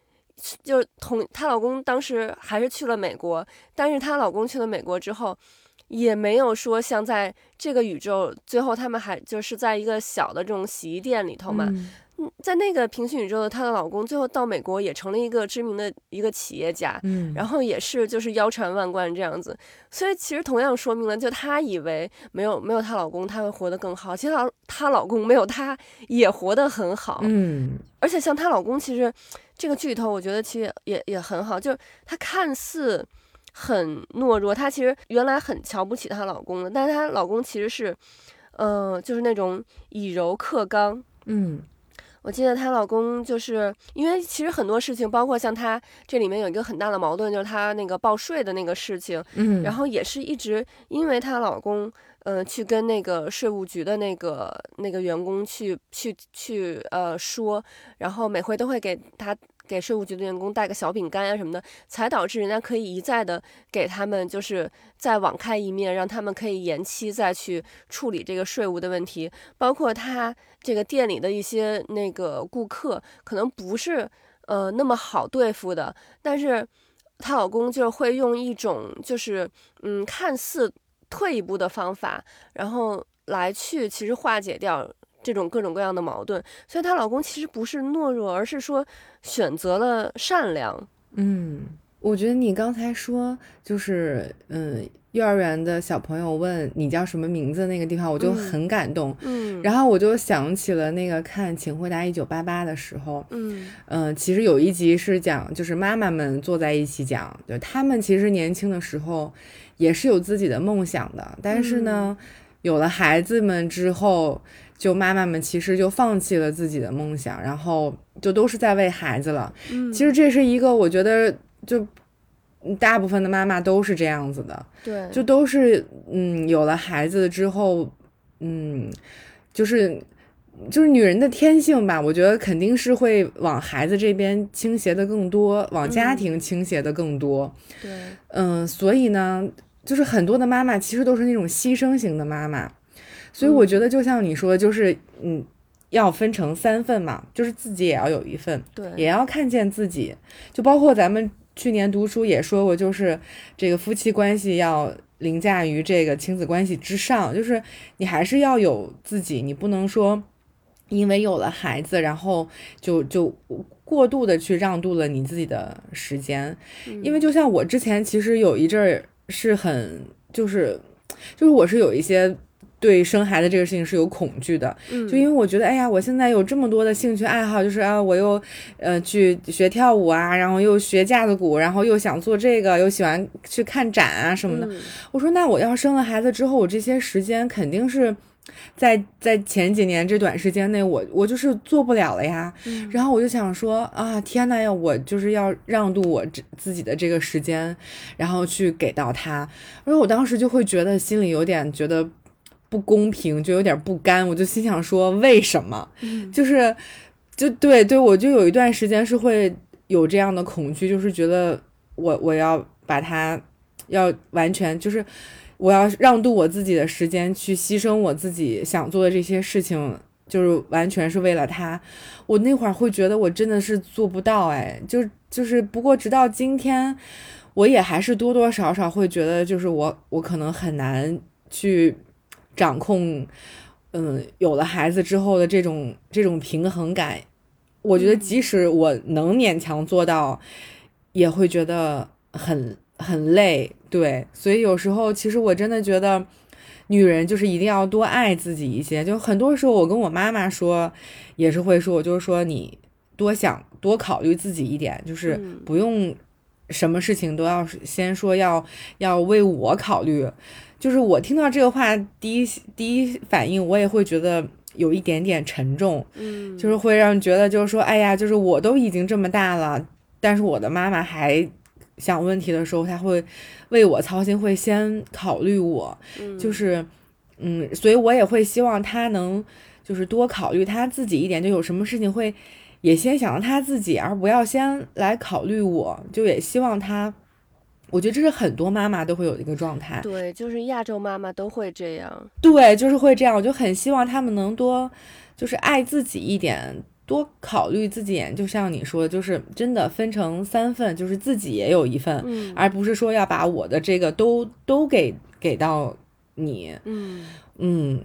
[0.64, 5.38] 就是同她老公当时还是去了美国，但是她老公去了美国之后，
[5.88, 11.90] 也没有说像在这个宇宙最后他们还就是在一个小的这种洗衣店里头嘛，嗯。
[12.18, 19.54] 嗯，在那个平行宇宙的她的老公最后到美国也成了一个知名的一个企业家，嗯，然后也是就是腰缠万贯这样子，
[19.92, 25.78] 所以其实同样说明了，就她以为没有没有她老公她会活得更好，其实她她老公没有她
[26.08, 29.12] 也活得很好，嗯，而且像她老公其实
[29.58, 33.06] 这个剧头我觉得其实也也很好，就是她看似
[33.58, 37.96] 很懦弱，她其实原来很瞧不起她老公的，但是她老公其实是，
[38.52, 41.64] 呃，就是那种以柔克刚，嗯。
[42.22, 51.90] 我记得她老公就是因为其实很多事情，包括像她这里面有一个很大的矛盾，就是她那个报税的那个事情，嗯，然后也是一直因为她老公，
[52.24, 57.64] 呃，去跟那个税务局的那个那个员工去去去呃说，
[58.00, 59.34] 然后每回都会给她。
[59.68, 63.42] 给税务局的员工带个小饼干啊什么的，才导致人家可以一再的
[63.72, 70.36] 给他们就是再网开一面，让他们可以延期再去处理这个税务的问题，包括他。
[70.62, 74.10] 这个店里的一些那个顾客可能不是
[74.48, 76.68] 呃那么好对付的，但是
[77.20, 79.48] 她老公就会用一种就是
[79.84, 80.74] 嗯看似
[81.08, 84.92] 退一步的方法，然后来去其实化解掉
[85.26, 86.42] 这种各种各样的矛盾。
[86.68, 88.86] 所以她老公其实不是懦弱，而是说
[89.24, 90.88] 选择了善良。
[91.16, 91.62] 嗯，
[92.00, 94.88] 我觉得你刚才说就是嗯。
[95.16, 99.16] 幼儿园的小朋友问你叫什么名字那个地方，我就很感动。
[99.22, 109.34] 嗯，然后我就想起了那个看《请回答一九八八》的时候，嗯嗯，其实有一集是讲，就是妈妈们坐在一起讲，就他们其实年轻的时候
[109.78, 112.18] 也是有自己的梦想的，但是呢，
[112.64, 114.42] 有了孩子们之后，
[114.78, 119.54] 就妈妈们其实就放弃了自己的梦想，然后就都是在为孩子了。
[119.72, 121.88] 嗯，其实这是一个我觉得就。
[122.80, 127.88] 大部分的妈妈都是这样子的，对，就都是嗯，有了孩子之后，
[128.40, 128.90] 嗯，
[129.54, 130.02] 就是
[130.72, 137.54] 就是女人的天性吧，我觉得肯定是会往孩子这边倾斜的更多，往家庭倾斜的更多，
[137.84, 137.92] 对，
[138.30, 139.48] 嗯，所以呢，
[139.86, 142.72] 就是很多的妈妈其实都是那种牺牲型的妈妈，
[143.38, 145.44] 所以我觉得就像你说，就是嗯，
[145.90, 150.16] 要分成三份嘛，就是自己也要有一份，对，也要看见自己，
[150.54, 151.30] 就包括咱们。
[151.58, 153.18] 去年读书也说过，就是
[153.56, 157.64] 这个夫妻关系要凌驾于这个亲子关系之上，就是
[157.96, 160.22] 你还是要有自己，你不能说
[160.90, 162.46] 因为有了孩子，然后
[162.82, 163.34] 就就
[163.86, 166.54] 过度的去让渡了你自己的时间，
[167.02, 170.02] 因为就像我之前其实有一阵儿是很
[170.34, 170.78] 就是
[171.38, 172.36] 就是我是有一些。
[172.80, 174.76] 对生孩子这个事情是有恐惧的，
[175.10, 178.40] 就因为我觉得，哎呀，我现在有这么多的兴趣爱好，就是啊，我又
[178.78, 184.68] 呃去学跳舞啊，然后又学架子鼓，然后又想做这个，又喜欢去看展啊什么的。
[185.12, 188.16] 我说，那我要生了孩子之后，我这些时间肯定是
[188.76, 192.54] 在在前几年这短时间内，我我就是做不了了呀。
[192.92, 197.76] 然后我就想说，啊，天呐呀，我就是要让渡我自自己的这个时间，
[198.18, 199.50] 然后去给到他。
[199.84, 202.08] 然后我当时就会觉得心里有点觉得。
[202.68, 205.88] 不公平，就有点不甘，我就心想说，为什么？
[206.34, 206.76] 就是，
[207.36, 209.56] 就对对，我就有一段时间是会
[209.88, 211.62] 有这样的恐惧，就是觉得
[211.96, 213.40] 我我要把它
[213.88, 215.06] 要完全，就是
[215.58, 219.98] 我要让渡我自己的时间，去牺牲我自己想做的这些事情，
[220.28, 221.80] 就是完全是为了他。
[222.26, 226.98] 我那会儿会觉得我真的是做不到，哎，就就是不过直到今天，
[227.54, 231.96] 我也还是多多少少会觉得，就是我我可能很难去。
[232.56, 233.26] 掌控，
[233.92, 237.20] 嗯，有了孩子之后的这种这种平衡感，
[237.82, 240.40] 我觉得即使我能勉强做到，
[241.12, 243.72] 也会觉得很很累。
[243.90, 246.26] 对，所以有时候其实我真的觉得，
[246.88, 249.06] 女人就是一定要多爱自己一些。
[249.06, 250.92] 就很多时候我跟我妈妈说，
[251.38, 252.78] 也是会说，我就是说你
[253.16, 256.14] 多想多考虑自己一点，就是不用
[256.70, 258.66] 什么事情都要先说要
[258.98, 260.28] 要为我考虑。
[260.80, 264.46] 就是我听到这个话，第一第一反应我也会觉得
[264.76, 269.84] 有一点点沉重，嗯，就是会让人觉得就是说，哎呀，就是我都已经这么大了，
[270.20, 271.48] 但是我的妈妈还
[271.98, 273.24] 想问题的时候，她会
[273.70, 275.98] 为我操心，会先考虑我，
[276.38, 276.86] 就是，
[277.38, 279.44] 嗯，所以我也会希望她能
[279.84, 282.34] 就是多考虑她自己一点，就有什么事情会
[282.82, 287.14] 也先想到她自己，而不要先来考虑我，就也希望她。
[287.96, 293.34] 我觉得这是很多妈妈都会有一个状态，对，就是亚洲妈妈都会这样，对，就是会这样。
[293.34, 294.92] 我就很希望他们能多，
[295.38, 296.76] 就是爱自己一点，
[297.06, 298.22] 多考虑自己。
[298.36, 305.96] 就像你说，就是真的分成三份，就是自己也有一份，嗯，而不是说要把我的这个都都给给到
[306.34, 307.26] 你，嗯
[307.60, 308.04] 嗯，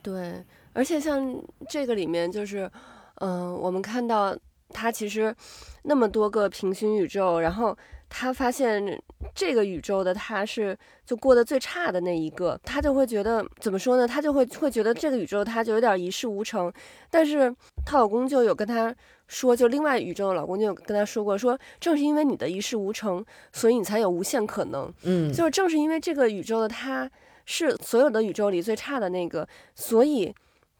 [0.00, 0.42] 对。
[0.72, 1.38] 而且像
[1.68, 2.70] 这个里面就是，
[3.16, 4.34] 嗯，我们看到
[4.70, 5.36] 他其实
[5.82, 7.76] 那么多个平行宇宙，然后
[8.14, 9.02] 他发现
[9.34, 14.06] 这个宇宙的他是就过得最差的那一个，他就会觉得怎么说呢？
[14.06, 16.70] 他就会会觉得这个宇宙他就有点一事无成。
[17.10, 17.52] 但是
[17.86, 18.94] 她老公就有跟她
[19.28, 24.92] 说，就另外宇宙的老公就有跟她说过，说正是因为你的一事无成，所以你才有无限可能。
[25.04, 27.10] 嗯，就是正是因为这个宇宙的他
[27.46, 30.32] 是所有的宇宙里最差的那个，所以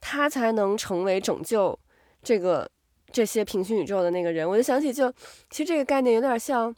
[0.02, 1.76] 他才能成为拯救
[2.22, 2.68] 这个
[3.10, 4.46] 这些平行宇宙的那个人。
[4.46, 5.10] 我就想起就，
[5.48, 6.74] 其实这个概念有点像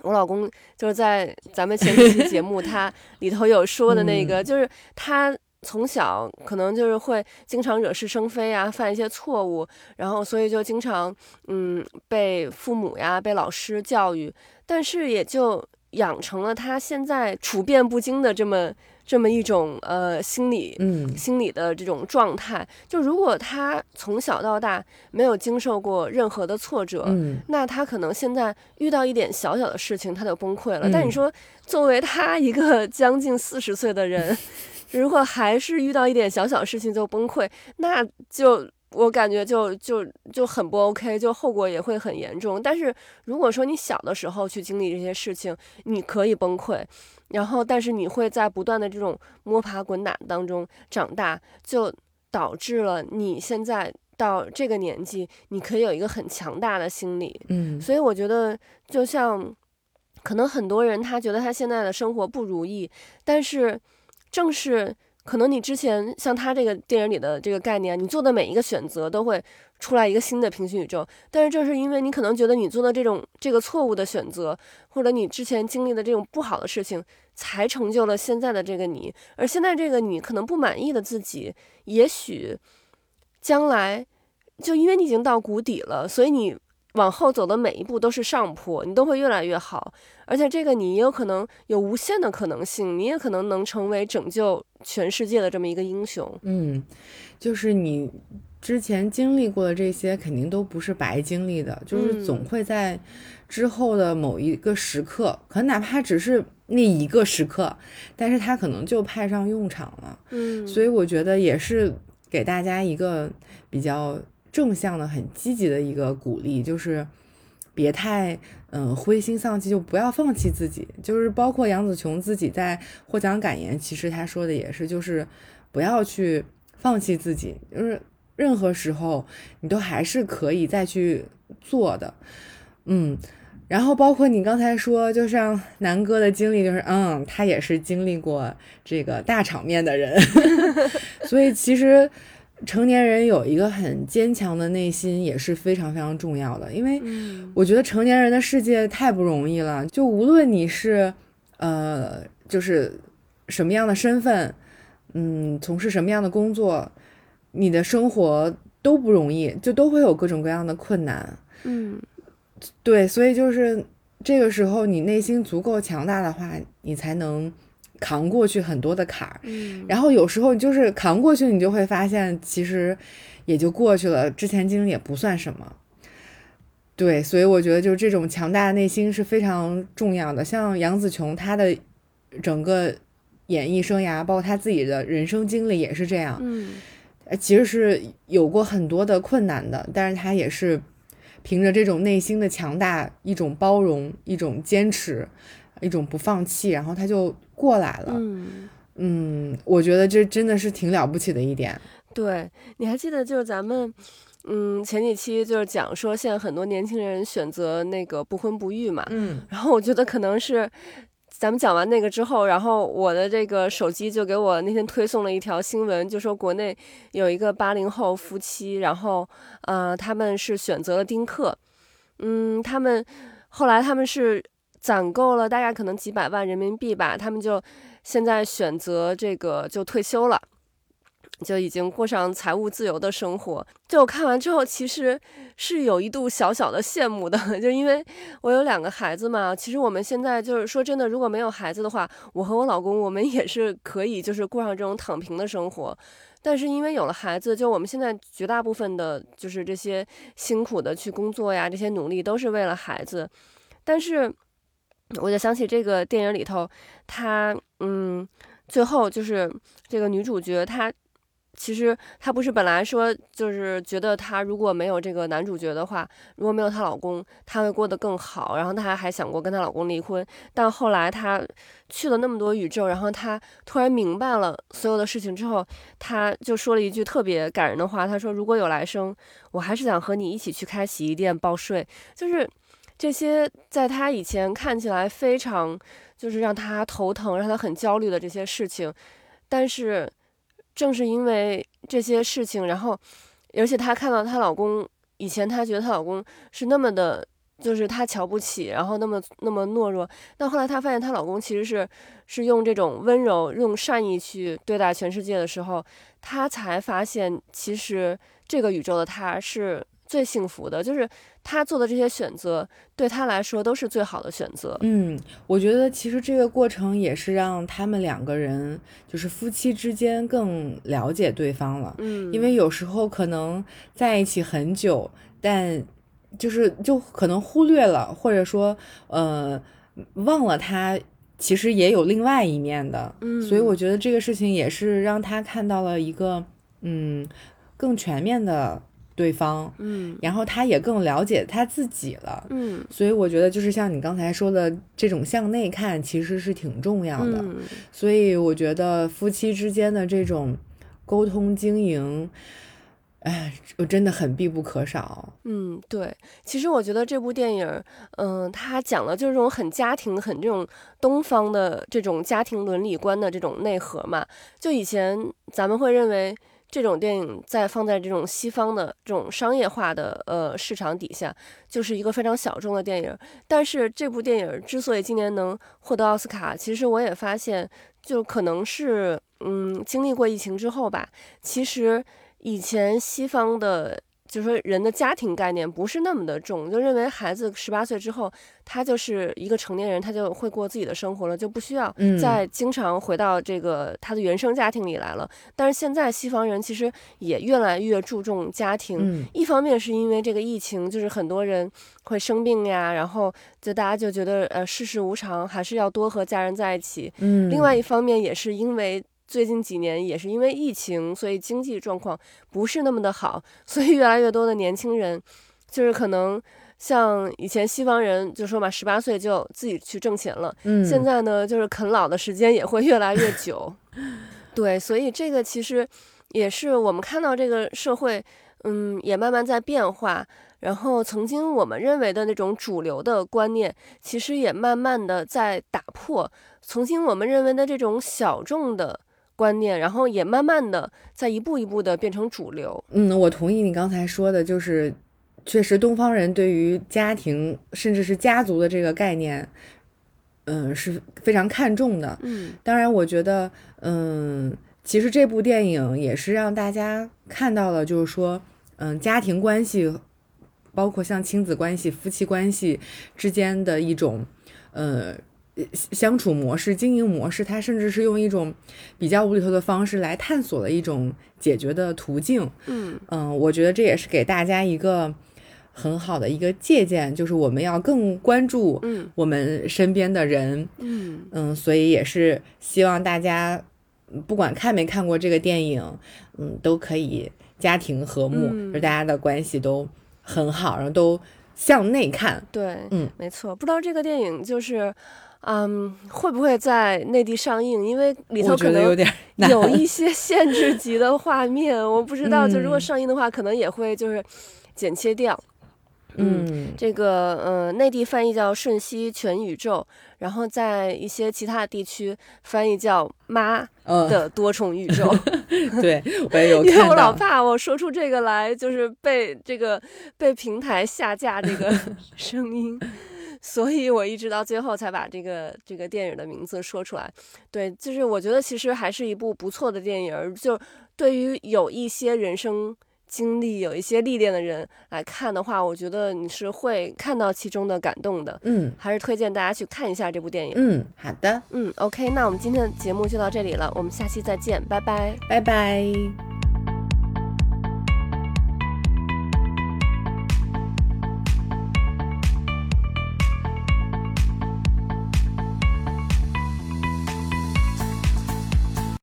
[0.00, 5.36] 我老公就是在咱们前几期节目他 里头有说的那个，就是他。
[5.64, 9.64] 从小可能就是会经常惹是生非啊，犯一些错误，
[9.96, 11.14] 然后所以就经常
[11.46, 14.34] 嗯被父母呀、被老师教育，
[14.66, 18.70] 但是也就养成了他现在处变不惊的这么
[19.04, 22.66] 这么一种呃心理嗯心理的这种状态。
[22.88, 30.88] 就如果他从小到大没有经受过任何的挫折，嗯那他可能现在遇到一点小小的事情他就崩溃了。
[30.92, 31.32] 但你嗯说，
[31.66, 34.36] 作为他一个将近四十岁的人，
[34.92, 42.60] 如果还是遇到一点小小事情就崩溃，那就我感觉就就就很不 OK，就后果也会很严重。
[42.60, 46.84] 但是如果说你小的时候去经历这些事情，你可以崩溃，
[47.28, 51.92] 然后但是你会在不断的这种摸爬滚打当中长大，就
[52.30, 57.40] 导致了你现在到这个年纪，你可以有一个很强大的心理。
[57.48, 58.56] 嗯所以我觉得，
[58.88, 59.54] 就像
[60.22, 62.90] 可能很多人他觉得他现在的生活不如意，
[63.24, 63.80] 但是
[64.30, 64.94] 正是
[65.24, 69.42] 可能你之前像他这个电影里的这个概念，你做的每一个选择都会
[69.78, 74.58] 出来一个新的平行宇宙，但是正是因为你可能觉得你做的这种这个错误的选择，
[74.88, 77.02] 或者你之前经历的这种不好的事情，
[77.34, 81.54] 才成就了现在的这个你，而现在这个你可能不满意的自己，
[81.84, 82.58] 也许
[83.40, 84.04] 将来
[84.58, 86.56] 就因为你已经到谷底了，所以你
[86.94, 89.94] 往后走的每一步都是上坡，你都会越来越好。
[90.32, 96.26] 而且这个你也有可能有无限的可能性，你也可能能成为拯救全世界的这么一个英雄。
[96.40, 96.82] 嗯，
[97.38, 98.10] 就是你
[98.62, 102.98] 之前经历过的这些，肯定都不是白经历的，就是总嗯会在
[103.46, 107.76] 之后的某一个时刻，可能哪怕只是那一个时刻，
[108.16, 110.18] 但是它可能就派上用场了。
[110.30, 111.92] 嗯，所以我觉得也是
[112.30, 113.30] 给大家一个
[113.68, 114.18] 比较
[114.50, 117.06] 正向的、很积极的一个鼓励，就是
[117.74, 118.38] 别太
[118.70, 120.88] 嗯、灰心丧气，就不要放弃自己。
[121.02, 125.26] 就是包括杨紫琼自己在获奖感言，其实她说的也是，就是
[125.70, 126.44] 不要去
[126.78, 128.00] 放弃自己，就是
[128.36, 129.26] 任何时候
[129.60, 131.24] 你都还是可以再去
[131.60, 132.14] 做的，
[132.86, 133.18] 嗯。
[133.68, 138.54] 然后包括你刚才说，就像南哥的经历，就是嗯，他也是经历过
[138.84, 140.20] 这个大场面的人，
[141.24, 142.10] 所以其实
[142.64, 151.12] 成年人有一个很坚强的内心也是非常非常重要的，因为嗯我觉得成年人的世界太不容易了，就无论你是
[151.58, 152.92] 呃，就是
[153.48, 154.54] 什么样的身份，
[155.14, 156.90] 嗯，从事什么样的工作，
[157.52, 161.38] 你的生活都不容易，就都会有各种各样的困难。
[161.64, 162.00] 嗯
[162.82, 163.84] 对，所以就是
[164.24, 166.52] 这个时候，你内心足够强大的话，
[166.82, 167.52] 你才能
[168.02, 169.38] 扛过去很多的坎儿。
[169.44, 172.98] 嗯，然后有时候你就是扛过去，你就会发现其实
[173.44, 175.76] 也就过去了，之前经历也不算什么。
[176.96, 180.44] 对，所以我觉得就是这种强大的内心是非常重要的。
[180.44, 181.76] 像杨紫琼，她的
[182.42, 182.92] 整个
[183.46, 186.38] 演艺生涯，包括她自己的人生经历也是这样。
[186.42, 186.70] 嗯
[187.26, 190.80] 呃，其实是有过很多的困难的，但是她也是
[191.42, 195.26] 凭着这种内心的强大，一种包容，一种坚持，
[195.82, 198.14] 一种不放弃，然后他就过来了。
[198.16, 201.78] 嗯，嗯，我觉得这真的是挺了不起的一点。
[202.14, 203.92] 对，你还记得就是咱们。
[204.44, 210.68] 嗯，前几期就是讲说，现在很多年轻人选择那个不婚不育嘛，嗯然后我觉得可能是
[211.28, 216.76] 咱们讲完那个之后，然后我的这个手机就给我那天推送了一条新闻，就说国内
[217.12, 219.24] 有一个八零后夫妻，然后
[219.68, 221.56] 呃他们是选择了丁克，
[222.18, 223.04] 嗯，他们
[223.48, 224.42] 后来他们是
[224.82, 227.62] 攒够了大概可能几百万人民币吧，他们就
[228.04, 230.38] 现在选择这个就退休了。
[231.42, 233.66] 就已经过上财务自由的生活。
[233.88, 235.20] 就我看完之后，其实
[235.56, 238.04] 是有一度小小的羡慕的， 就因为
[238.42, 239.56] 我有两个孩子嘛。
[239.56, 245.98] 其实我们现在就是说真的，如果没有孩子的话，我和我老公我们也是可以就是过上这种躺平的生活。
[246.40, 250.06] 但是因为有了孩子，就我们现在绝大部分的就是这些
[250.36, 253.28] 辛苦的去工作呀，这些努力都是为了孩子。
[253.82, 254.32] 但是
[255.20, 256.68] 我就想起这个电影里头，
[257.06, 258.26] 她嗯，
[258.68, 259.52] 最后就是
[259.88, 260.92] 这个女主角她。
[261.54, 268.56] 其实她不是本来说就是觉得她如果没有这个男主角的话，如果没有她老公，她会过得更好。
[268.56, 271.46] 然后她还想过跟她老公离婚，但后来她
[271.90, 275.64] 去了那么多宇宙，然后她突然明白了所有的事情之后，
[275.98, 279.14] 她就说了一句特别感人的话，她说：“如果有来生，
[279.50, 281.86] 我还是想和你一起去开洗衣店报税。”
[282.16, 282.48] 就是
[283.02, 285.76] 这些在她以前看起来非常
[286.16, 288.92] 就是让她头疼、让她很焦虑的这些事情，
[289.48, 290.08] 但是。
[290.74, 292.98] 正是因为这些事情，然后，
[293.52, 294.88] 而且她看到她老公
[295.18, 297.22] 以前，她觉得她老公是那么的，
[297.60, 300.08] 就是她瞧不起，然后那么那么懦弱。
[300.38, 301.86] 但后来她发现她老公其实是
[302.26, 305.84] 是用这种温柔、用善意去对待全世界的时候，
[306.22, 309.86] 她才发现其实这个宇宙的她是。
[310.12, 311.08] 最幸福的就是
[311.42, 314.76] 他做的这些选择，对他来说都是最好的选择。
[314.82, 321.94] 嗯，我觉得其实这个过程也是让他们两个人，就是夫妻之间更了解对方了。
[321.96, 325.10] 嗯，因为有时候可能在一起很久，
[325.40, 325.82] 但
[326.38, 329.58] 就是就可能忽略了，或者说呃
[330.16, 331.00] 忘了他
[331.38, 333.14] 其实也有另外一面的。
[333.22, 336.44] 嗯，所以我觉得这个事情也是让他看到了一个
[336.82, 337.26] 嗯
[337.78, 338.82] 更全面的。
[339.22, 347.44] 对方，嗯，然后他也更了解他自己了，嗯，所以我觉得就是像你刚才说的这种向内看，其实是挺重要的。
[347.92, 350.56] 所以我觉得夫妻之间的这种
[351.06, 352.28] 沟通经营，
[353.20, 355.32] 哎，我真的很必不可少。
[355.44, 356.12] 嗯，对，
[356.44, 357.82] 其实我觉得这部电影，
[358.16, 360.66] 嗯，它讲的就是这种很家庭、很这种
[361.00, 364.26] 东方的这种家庭伦理观的这种内核嘛。
[364.58, 365.16] 就以前
[365.52, 366.34] 咱们会认为。
[366.72, 371.32] 这种电影在放在这种西方的这种商业化的呃市场底下，
[371.68, 373.16] 就是一个非常小众的电影。
[373.46, 377.68] 但是这部电影之所以今年能获得奥斯卡，其实我也发现，
[378.00, 381.06] 就可能是嗯经历过疫情之后吧。
[381.42, 382.02] 其实
[382.38, 384.02] 以前西方的。
[384.32, 388.32] 就是说，人的家庭概念不是那么的重，就认为孩子十八岁之后，
[388.64, 395.28] 他就是一个成年人，他就会过自己的生活了，就不需要再经常回到这个他的原生家庭里来了。
[395.54, 401.70] 但是现在西方人其实也越来越注重家庭，一方面是因为这个疫情，就是很多人
[402.04, 403.30] 会生病呀，然后
[403.60, 407.12] 就大家就觉得呃世事无常，还是要多和家人在一起。
[407.18, 409.04] 嗯，另外一方面也是因为。
[409.32, 412.18] 最近几年也是因为疫情，所以经济状况
[412.50, 415.18] 不是那么的好，所以越来越多的年轻人，
[415.70, 416.40] 就是可能
[416.78, 420.54] 像以前西方人就说嘛，十八岁就自己去挣钱了。
[420.64, 423.74] 嗯，现在呢，就是啃老的时间也会越来越久。
[424.54, 425.88] 对，所以这个其实
[426.32, 428.22] 也是我们看到这个社会，
[428.64, 430.22] 嗯，也慢慢在变化。
[430.60, 436.30] 然后曾经我们认为的那种主流的观念，其实也慢慢的在打破。
[436.60, 439.00] 曾经我们认为的这种小众的。
[439.34, 442.82] 观念，然后也慢慢的在一步一步的变成主流。
[442.90, 444.92] 嗯，我同意你刚才说的，就是
[445.44, 449.48] 确实东方人对于家庭甚至是家族的这个概念，
[450.44, 452.18] 嗯，是非常看重的。
[452.22, 458.40] 嗯，当然，我觉得，嗯，其实这部电影也是让大家看到了，就是说，
[458.76, 459.98] 嗯，家庭关系，
[460.74, 462.78] 包括像亲子关系、夫妻关系
[463.16, 464.24] 之间的一种，
[464.72, 465.16] 呃。
[465.72, 468.52] 相处模式、经营模式，它甚至是用一种
[468.98, 472.50] 比较无厘头的方式来探索的一种解决的途径。
[472.66, 475.12] 嗯嗯，我觉得这也是给大家一个
[475.72, 478.80] 很好的一个借鉴，就是我们要更关注
[479.14, 480.68] 我们身边的人。
[480.78, 483.62] 嗯嗯，所以也是希望大家
[484.26, 485.82] 不管看没看过这个电影，
[486.38, 489.88] 嗯，都可以家庭和睦，就大家的关系都
[490.20, 491.18] 很好，然后都
[491.54, 492.46] 向内看。
[492.52, 493.56] 对，嗯，没错。
[493.56, 494.94] 不知道这个电影就是。
[495.44, 497.84] 嗯，会不会在内地上映？
[497.84, 498.96] 因为里头可能
[499.48, 502.46] 有一些限制级的画面，我不知道。
[502.48, 504.22] 就如果上映的话，可能也会就是
[504.74, 505.38] 剪切掉。
[506.16, 509.84] 嗯，这个呃，内地翻译叫《瞬息全宇宙》，
[510.18, 512.14] 然后在一些其他地区
[512.44, 515.06] 翻译叫《妈的多重宇宙》。
[515.80, 516.62] 对，我也有。
[516.68, 519.80] 因为我老怕我说出这个来，就是被这个
[520.18, 521.74] 被平台下架这个
[522.14, 522.78] 声音。
[523.44, 527.12] 所以，我一直到最后才把这个这个电影的名字说出来。
[527.50, 530.34] 对，就是我觉得其实还是一部不错的电影。
[530.36, 530.58] 就
[530.96, 532.74] 对于有一些人生
[533.08, 538.40] 经历、有一些历练的人来看的话，我觉得你是会看到其中的感动的。
[538.44, 540.52] 嗯，还是推荐大家去看一下这部电影。
[540.54, 541.42] 嗯，好的。
[541.50, 546.51] 嗯，OK，那我们今天的节目就到这里了，我们下期再见，拜拜，拜拜。